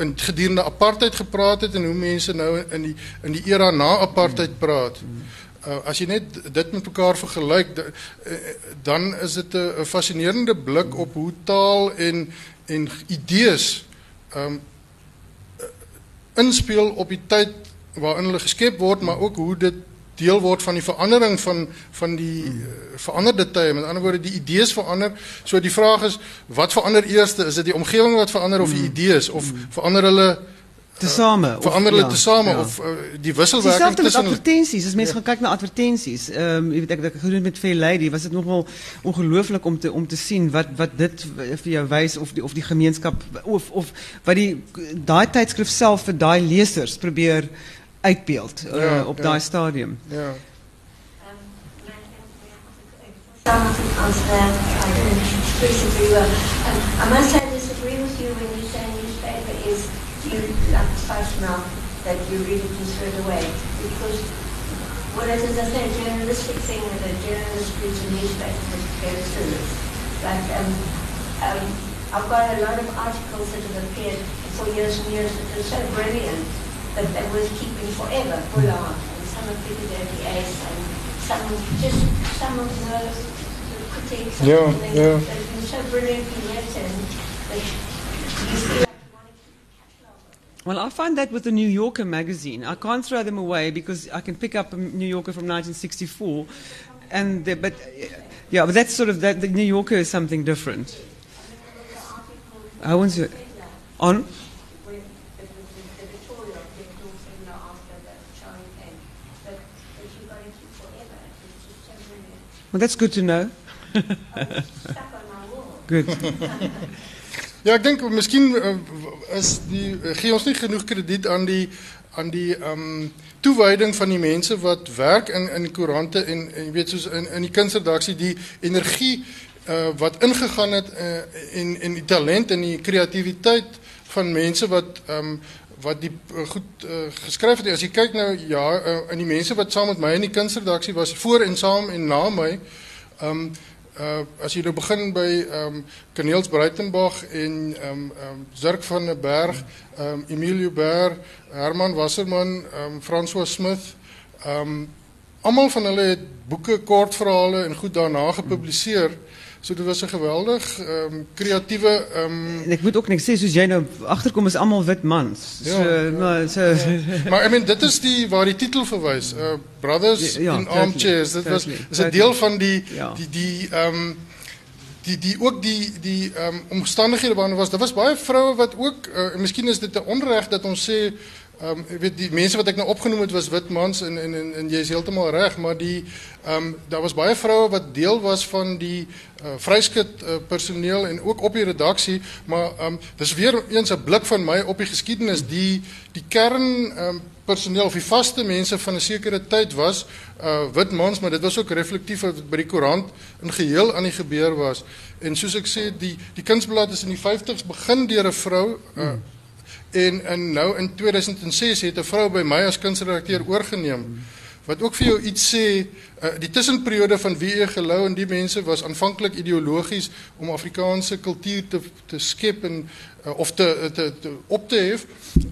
in 0.00 0.12
gedurende 0.16 0.64
apartheid 0.64 1.14
gepraat 1.14 1.60
het 1.66 1.74
en 1.74 1.84
hoe 1.84 1.94
mense 1.94 2.32
nou 2.34 2.52
in 2.70 2.88
die 2.88 2.94
in 3.22 3.36
die 3.36 3.42
era 3.52 3.70
na 3.70 3.90
apartheid 4.06 4.58
praat. 4.58 4.98
Uh, 5.60 5.76
as 5.84 6.00
jy 6.00 6.06
net 6.08 6.38
dit 6.52 6.72
met 6.72 6.86
mekaar 6.88 7.18
vergelyk 7.20 7.74
uh, 7.78 7.84
dan 8.82 9.12
is 9.20 9.36
dit 9.42 9.54
'n 9.54 9.84
fascinerende 9.84 10.56
blik 10.56 10.96
op 10.96 11.14
hoe 11.14 11.32
taal 11.44 11.92
en 11.96 12.32
en 12.66 12.88
idees 13.06 13.84
um 14.36 14.60
inspel 16.34 16.90
op 16.90 17.08
die 17.08 17.20
tyd 17.26 17.52
waarin 17.94 18.24
hulle 18.30 18.40
geskep 18.40 18.78
word 18.78 19.00
maar 19.00 19.18
ook 19.18 19.36
hoe 19.36 19.56
dit 19.56 19.74
deel 20.20 20.40
word 20.44 20.62
van 20.62 20.78
die 20.78 20.84
verandering 20.84 21.40
van 21.40 21.66
van 21.98 22.14
die 22.20 22.44
uh, 22.52 22.76
veranderde 23.00 23.48
tye. 23.50 23.74
Met 23.74 23.88
ander 23.88 24.04
woorde, 24.04 24.22
die 24.22 24.36
idees 24.38 24.72
verander. 24.76 25.12
So 25.44 25.60
die 25.60 25.72
vraag 25.72 26.06
is, 26.10 26.20
wat 26.46 26.76
verander 26.76 27.06
eers? 27.08 27.36
Is 27.40 27.60
dit 27.62 27.72
die 27.72 27.76
omgewing 27.76 28.16
wat 28.20 28.30
verander 28.30 28.62
of 28.62 28.72
die 28.72 28.84
mm. 28.84 28.92
idees 28.92 29.28
of 29.28 29.52
mm. 29.52 29.68
verander 29.76 30.10
hulle 30.10 30.30
tesame 31.00 31.56
of 31.56 31.62
verander 31.62 31.92
hulle 31.92 32.04
ja, 32.04 32.08
tesame 32.08 32.50
ja. 32.50 32.60
of 32.60 32.78
uh, 32.78 32.92
die 33.20 33.34
wisselwerking 33.36 33.96
tussen 33.96 34.20
advertensies 34.26 34.86
as 34.86 34.96
mense 34.98 35.14
ja. 35.14 35.18
gaan 35.18 35.26
kyk 35.30 35.44
na 35.44 35.52
advertensies 35.56 36.28
ehm 36.32 36.66
um, 36.66 36.70
jy 36.74 36.82
weet 36.84 36.94
ek 36.96 37.04
ek 37.10 37.18
gedoen 37.24 37.46
met 37.46 37.60
Fair 37.60 37.78
Lady 37.78 38.10
was 38.12 38.26
dit 38.28 38.36
nogal 38.36 38.66
ongelooflik 39.08 39.66
om 39.70 39.78
te 39.80 39.92
om 39.92 40.06
te 40.10 40.18
sien 40.20 40.50
wat 40.56 40.72
wat 40.80 40.96
dit 41.00 41.26
vir 41.64 41.72
jou 41.76 41.84
wys 41.94 42.16
of 42.20 42.34
die 42.36 42.44
of 42.44 42.56
die 42.56 42.66
gemeenskap 42.66 43.24
of 43.44 43.70
of 43.82 43.92
wat 44.28 44.40
die 44.40 44.50
daai 45.12 45.26
tydskrif 45.38 45.72
self 45.72 46.08
vir 46.10 46.18
daai 46.26 46.40
lesers 46.44 46.98
probeer 47.00 47.48
uitbeeld 48.00 48.64
uh, 48.66 48.80
ja, 48.80 49.04
op 49.04 49.16
ja. 49.16 49.22
daai 49.22 49.40
stadium. 49.40 49.98
Ja. 50.06 50.32
I 57.02 57.08
must 57.08 57.30
say 57.30 57.40
I 57.40 57.50
disagree 57.52 57.98
with 57.98 58.20
you 58.20 58.28
when 58.38 58.50
you 58.56 58.64
say 58.72 58.84
newspaper 59.00 59.54
is 59.70 59.80
you 60.24 60.38
not 61.40 61.62
that 62.04 62.16
you 62.30 62.38
read 62.48 62.60
it 62.60 62.70
and 62.78 62.88
throw 62.94 63.08
it 63.08 63.18
away 63.24 63.44
because 63.82 64.20
Well, 65.16 65.28
it 65.28 65.42
is 65.42 65.58
a 65.58 65.66
very 65.74 65.90
journalistic 65.98 66.56
thing 66.70 66.80
that 66.80 67.02
a 67.02 67.14
journalist 67.26 67.74
reads 67.82 67.98
a 67.98 68.10
newspaper 68.14 68.62
and 68.72 68.84
goes 69.02 69.26
through 69.34 69.52
it. 69.58 69.68
But 70.22 70.44
um, 70.54 70.70
um, 71.42 71.62
I've 72.14 72.28
got 72.30 72.46
a 72.56 72.62
lot 72.62 72.78
of 72.78 72.86
articles 72.96 73.50
that 73.52 73.62
have 73.74 73.90
appeared 73.90 74.22
for 74.54 74.68
years 74.70 75.00
and 75.00 75.12
years 75.12 75.32
that 75.34 75.58
are 75.58 75.62
so 75.62 75.78
brilliant 75.94 76.46
that 76.94 77.06
they're 77.12 77.30
worth 77.32 77.50
keeping 77.60 77.92
forever, 77.94 78.36
full 78.52 78.70
on. 78.70 78.94
And 78.94 79.26
some 79.26 79.48
of 79.48 79.56
Piccadilly 79.66 80.26
Ace 80.26 80.66
and 80.66 80.80
some 81.30 81.46
just 81.80 82.00
some 82.38 82.58
of 82.58 82.68
the, 82.84 82.98
the 83.70 83.84
critiques 83.90 84.42
Yeah, 84.42 84.72
things 84.72 84.96
yeah. 84.96 85.16
that 85.16 85.20
have 85.20 85.50
been 85.54 85.62
so 85.62 85.82
brilliantly 85.90 86.40
written 86.48 86.90
that 87.48 87.56
you 87.56 88.56
feel 88.56 88.80
like 88.80 88.90
you 88.90 89.12
want 89.14 89.26
to 89.28 89.34
keep 89.34 89.54
a 89.54 89.70
catalogue 89.78 90.18
of 90.18 90.34
them. 90.34 90.64
Well, 90.64 90.78
I 90.78 90.88
find 90.90 91.16
that 91.18 91.30
with 91.30 91.44
the 91.44 91.52
New 91.52 91.68
Yorker 91.68 92.04
magazine. 92.04 92.64
I 92.64 92.74
can't 92.74 93.04
throw 93.04 93.22
them 93.22 93.38
away 93.38 93.70
because 93.70 94.08
I 94.10 94.20
can 94.20 94.34
pick 94.34 94.54
up 94.54 94.72
a 94.72 94.76
New 94.76 95.06
Yorker 95.06 95.32
from 95.32 95.46
1964, 95.46 96.46
and 97.12 97.44
the, 97.44 97.54
but 97.54 97.74
uh, 97.74 98.06
yeah, 98.50 98.66
but 98.66 98.74
that's 98.74 98.92
sort 98.92 99.08
of 99.08 99.20
that. 99.20 99.40
The 99.40 99.48
New 99.48 99.62
Yorker 99.62 99.94
is 99.94 100.10
something 100.10 100.44
different. 100.44 101.00
I 102.82 102.94
want 102.94 103.12
to 103.12 103.30
on. 104.00 104.26
Well, 112.72 112.78
that's 112.78 112.94
good 112.94 113.12
to 113.14 113.22
know. 113.22 113.50
Good. 115.86 116.06
Ja, 117.60 117.74
ek 117.76 117.82
dink 117.84 118.00
miskien 118.08 118.54
uh, 118.56 118.70
is 119.36 119.58
die 119.68 119.90
uh, 119.92 120.30
ons 120.32 120.46
nie 120.48 120.54
genoeg 120.56 120.86
krediet 120.88 121.26
aan 121.28 121.42
die 121.44 121.66
aan 122.16 122.30
die 122.32 122.54
um, 122.56 123.10
toewyding 123.44 123.92
van 123.92 124.08
die 124.08 124.20
mense 124.22 124.56
wat 124.62 124.88
werk 124.96 125.28
in 125.28 125.44
in 125.58 125.66
koerante 125.76 126.22
en, 126.24 126.46
en 126.56 126.70
weet 126.72 126.94
soos 126.94 127.04
in 127.12 127.28
in 127.36 127.44
die 127.44 127.52
kunsredaksie 127.52 128.14
die 128.16 128.32
energie 128.64 129.18
uh, 129.68 129.92
wat 130.00 130.16
ingegaan 130.24 130.72
het 130.78 130.88
en 130.96 131.76
en 131.84 131.98
die 132.00 132.06
talent 132.08 132.56
en 132.56 132.64
die 132.64 132.80
kreatiwiteit 132.80 133.76
van 134.16 134.32
mense 134.32 134.70
wat 134.72 135.04
um, 135.12 135.36
wat 135.80 136.00
die 136.00 136.10
uh, 136.34 136.46
goed 136.48 136.84
uh, 136.84 137.08
geskryf 137.24 137.62
het. 137.62 137.72
As 137.72 137.82
jy 137.84 137.90
kyk 137.94 138.14
nou 138.16 138.28
ja, 138.48 138.64
uh, 138.78 138.94
in 139.14 139.22
die 139.22 139.28
mense 139.28 139.54
wat 139.58 139.72
saam 139.72 139.90
met 139.92 140.00
my 140.02 140.12
in 140.16 140.26
die 140.26 140.34
kunsredaksie 140.34 140.94
was 140.94 141.14
voor 141.14 141.44
en 141.46 141.56
saam 141.56 141.90
en 141.90 142.06
na 142.06 142.28
my 142.30 142.52
ehm 143.20 143.30
um, 143.30 143.50
uh 144.00 144.22
as 144.44 144.54
jy 144.54 144.62
nou 144.64 144.72
begin 144.72 145.10
by 145.12 145.26
ehm 145.42 145.80
um, 145.80 145.80
Kaneels 146.16 146.48
Breitenberg 146.48 147.18
en 147.36 147.56
ehm 147.76 148.04
Zirk 148.54 148.82
van 148.86 149.06
der 149.06 149.18
Berg, 149.18 149.58
ehm 149.96 150.22
Emilio 150.28 150.70
Ber, 150.70 151.18
Herman 151.50 151.94
Wasserman, 151.94 152.64
ehm 152.64 153.00
François 153.00 153.50
Smith, 153.50 153.94
ehm 154.44 154.86
almal 155.42 155.68
van 155.70 155.84
hulle 155.84 156.06
het 156.14 156.24
boeke, 156.48 156.78
kortverhale 156.78 157.64
en 157.64 157.74
goed 157.76 157.94
daarna 157.94 158.32
gepubliseer. 158.32 159.10
So 159.60 159.74
dit 159.74 159.84
was 159.84 160.02
'n 160.02 160.08
geweldig 160.08 160.78
ehm 160.78 161.12
um, 161.12 161.26
kreatiewe 161.34 162.06
ehm 162.14 162.62
En 162.64 162.70
ek 162.70 162.82
moet 162.82 162.96
ook 162.96 163.08
niks 163.08 163.24
sê 163.24 163.36
soos 163.36 163.52
jy 163.52 163.66
nou 163.66 163.84
agterkom 164.06 164.46
is 164.46 164.56
almal 164.56 164.84
wit 164.84 165.02
mans. 165.02 165.60
Ja, 165.62 165.70
so, 165.70 165.82
ja. 165.82 166.10
maar 166.10 166.48
so 166.48 166.74
Maar 167.30 167.44
I 167.44 167.48
mean 167.48 167.64
dit 167.64 167.82
is 167.82 168.00
die 168.00 168.28
waar 168.28 168.44
die 168.44 168.56
titel 168.56 168.84
verwys. 168.84 169.34
Uh 169.34 169.52
Brothers 169.80 170.34
Ja, 170.34 170.40
ja, 170.40 170.58
in 170.58 170.68
Armchairs. 170.68 171.32
Dit 171.32 171.48
was 171.48 171.66
is 171.90 171.98
'n 171.98 172.10
deel 172.10 172.34
van 172.34 172.58
die 172.58 172.84
Ja. 172.94 173.12
die 173.16 173.28
die 173.30 173.68
ehm 173.70 173.94
um, 173.94 174.16
die 175.02 175.18
die 175.18 175.36
ook 175.40 175.62
die 175.62 175.92
die 176.00 176.32
ehm 176.34 176.54
um, 176.54 176.62
omstandighede 176.68 177.34
was. 177.34 177.70
Daar 177.70 177.80
was 177.80 177.92
baie 177.92 178.16
vroue 178.16 178.54
wat 178.54 178.74
ook 178.76 179.06
uh, 179.14 179.34
en 179.34 179.40
miskien 179.40 179.68
is 179.68 179.78
dit 179.78 179.94
'n 179.94 180.06
onreg 180.06 180.48
dat 180.48 180.64
ons 180.64 180.90
sê 180.90 181.12
ehm 181.60 181.78
um, 181.78 181.98
weet 182.00 182.16
die 182.16 182.30
mense 182.32 182.56
wat 182.56 182.68
ek 182.72 182.78
nou 182.80 182.86
opgenoem 182.88 183.20
het 183.20 183.32
was 183.36 183.50
wit 183.52 183.68
mans 183.68 184.00
en 184.00 184.14
en 184.18 184.34
en, 184.34 184.52
en 184.62 184.68
jy 184.72 184.78
is 184.80 184.88
heeltemal 184.88 185.28
reg, 185.34 185.58
maar 185.60 185.76
die 185.76 186.04
ehm 186.44 186.56
um, 186.56 186.76
daar 186.88 187.02
was 187.04 187.14
baie 187.14 187.34
vroue 187.36 187.68
wat 187.68 187.90
deel 187.94 188.20
was 188.20 188.46
van 188.48 188.78
die 188.80 189.02
uh, 189.04 189.58
vryskut 189.60 190.22
uh, 190.22 190.38
personeel 190.48 191.04
en 191.06 191.20
ook 191.20 191.42
op 191.44 191.58
die 191.58 191.66
redaksie, 191.68 192.20
maar 192.44 192.70
ehm 192.78 192.94
um, 192.94 192.98
dis 193.16 193.34
weer 193.34 193.60
eens 193.68 193.92
'n 193.92 194.04
blik 194.04 194.24
van 194.24 194.44
my 194.44 194.60
op 194.60 194.78
die 194.78 194.86
geskiedenis. 194.86 195.46
Die 195.46 195.82
die 196.12 196.24
kern 196.28 196.96
ehm 196.96 197.08
um, 197.08 197.20
personeel 197.44 197.84
of 197.84 197.92
die 197.92 198.08
vaste 198.08 198.44
mense 198.44 198.78
van 198.78 198.94
'n 198.94 199.00
sekere 199.00 199.40
tyd 199.46 199.74
was 199.74 200.06
uh 200.42 200.64
wit 200.72 200.90
mans 200.90 201.20
maar 201.20 201.30
dit 201.30 201.42
was 201.42 201.58
ook 201.58 201.70
reflektief 201.70 202.20
wat 202.20 202.50
by 202.50 202.56
die 202.56 202.66
koerant 202.66 203.10
in 203.42 203.52
geheel 203.52 203.94
aan 203.94 204.08
die 204.08 204.18
gebeur 204.22 204.56
was. 204.56 204.84
En 205.18 205.36
soos 205.36 205.54
ek 205.54 205.66
sê 205.66 205.90
die 205.98 206.16
die 206.34 206.44
kunsblad 206.44 206.92
is 206.92 207.02
in 207.02 207.12
die 207.12 207.20
50s 207.20 207.66
begin 207.66 208.06
deur 208.06 208.26
'n 208.26 208.32
vrou 208.32 208.78
uh 208.96 209.12
en 209.90 210.24
en 210.24 210.52
nou 210.52 210.78
in 210.78 210.94
2006 210.94 211.80
het 211.80 211.98
'n 211.98 212.04
vrou 212.04 212.28
by 212.30 212.42
my 212.42 212.62
as 212.66 212.78
kunsredakteur 212.78 213.42
oorgeneem 213.46 214.04
wat 214.64 214.82
ook 214.82 214.94
vir 214.94 215.06
jou 215.06 215.20
iets 215.30 215.44
sê 215.54 215.64
uh, 215.80 216.34
die 216.38 216.50
tussenperiode 216.52 217.18
van 217.18 217.36
wie 217.40 217.54
e 217.62 217.66
gelou 217.66 218.04
en 218.06 218.14
die 218.14 218.26
mense 218.28 218.62
was 218.62 218.84
aanvanklik 218.84 219.38
ideologies 219.40 220.10
om 220.36 220.52
Afrikaanse 220.54 221.18
kultuur 221.18 221.64
te 221.72 221.80
te 222.06 222.18
skep 222.18 222.64
en 222.68 222.76
uh, 222.84 223.38
of 223.38 223.54
te, 223.56 223.90
te 223.94 224.12
te 224.20 224.34
op 224.46 224.68
te 224.68 224.76
hef 224.76 225.06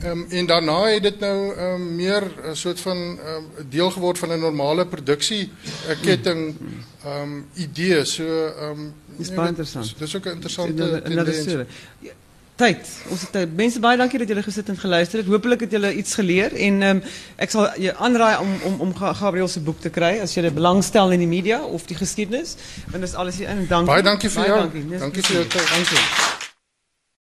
um, 0.05 0.27
en 0.29 0.47
daarna 0.47 0.79
het 0.87 1.03
dit 1.03 1.21
nou 1.21 1.57
um, 1.57 1.89
meer 1.97 2.23
'n 2.53 2.55
soort 2.57 2.81
van 2.81 2.97
um, 3.33 3.51
deel 3.69 3.91
geword 3.91 4.19
van 4.19 4.33
'n 4.33 4.41
normale 4.41 4.87
produksie 4.87 5.51
uh, 5.89 5.97
ketting 6.03 6.57
um, 7.07 7.47
idee 7.55 8.05
so 8.05 8.25
um, 8.71 8.93
Dis 9.19 9.35
baie 9.35 9.49
interessant. 9.49 9.95
dis 9.99 10.17
ook 10.17 10.25
'n 10.25 10.31
interessante. 10.31 10.85
Ja, 12.01 12.13
Tyd. 12.59 12.89
Ons 13.13 13.21
het 13.23 13.31
tyd. 13.37 13.53
Mense 13.55 13.79
baie 13.79 13.97
dankie 14.01 14.19
dat 14.19 14.29
julle 14.33 14.43
gesit 14.43 14.69
en 14.73 14.79
geluister 14.81 15.21
het. 15.23 15.29
Hoopelik 15.31 15.61
het 15.63 15.71
julle 15.77 15.93
iets 15.95 16.17
geleer 16.19 16.57
en 16.59 16.81
ehm 16.83 17.03
ek 17.39 17.55
sal 17.55 17.69
jou 17.79 17.93
aanraai 18.03 18.41
om 18.43 18.51
om 18.71 18.81
om 18.89 18.95
Ga- 18.99 19.13
Gabriel 19.21 19.49
se 19.49 19.61
boek 19.63 19.79
te 19.81 19.93
kry 19.95 20.19
as 20.25 20.35
jy 20.35 20.51
belangstel 20.51 21.15
in 21.15 21.23
die 21.23 21.31
media 21.31 21.61
of 21.63 21.87
die 21.87 21.97
geskiedenis. 21.97 22.57
Want 22.91 23.07
dis 23.07 23.15
alles 23.15 23.39
hier 23.39 23.49
in. 23.49 23.67
Dankie. 23.71 23.93
Baie 23.95 24.03
dankie 24.03 24.31
vir 24.31 24.47
jou. 24.51 24.59
Dankie, 24.59 24.99
Dankie 24.99 25.23
vir 25.23 25.35
jou 25.41 25.47
tyd. 25.47 25.71
Dankie. 25.71 26.38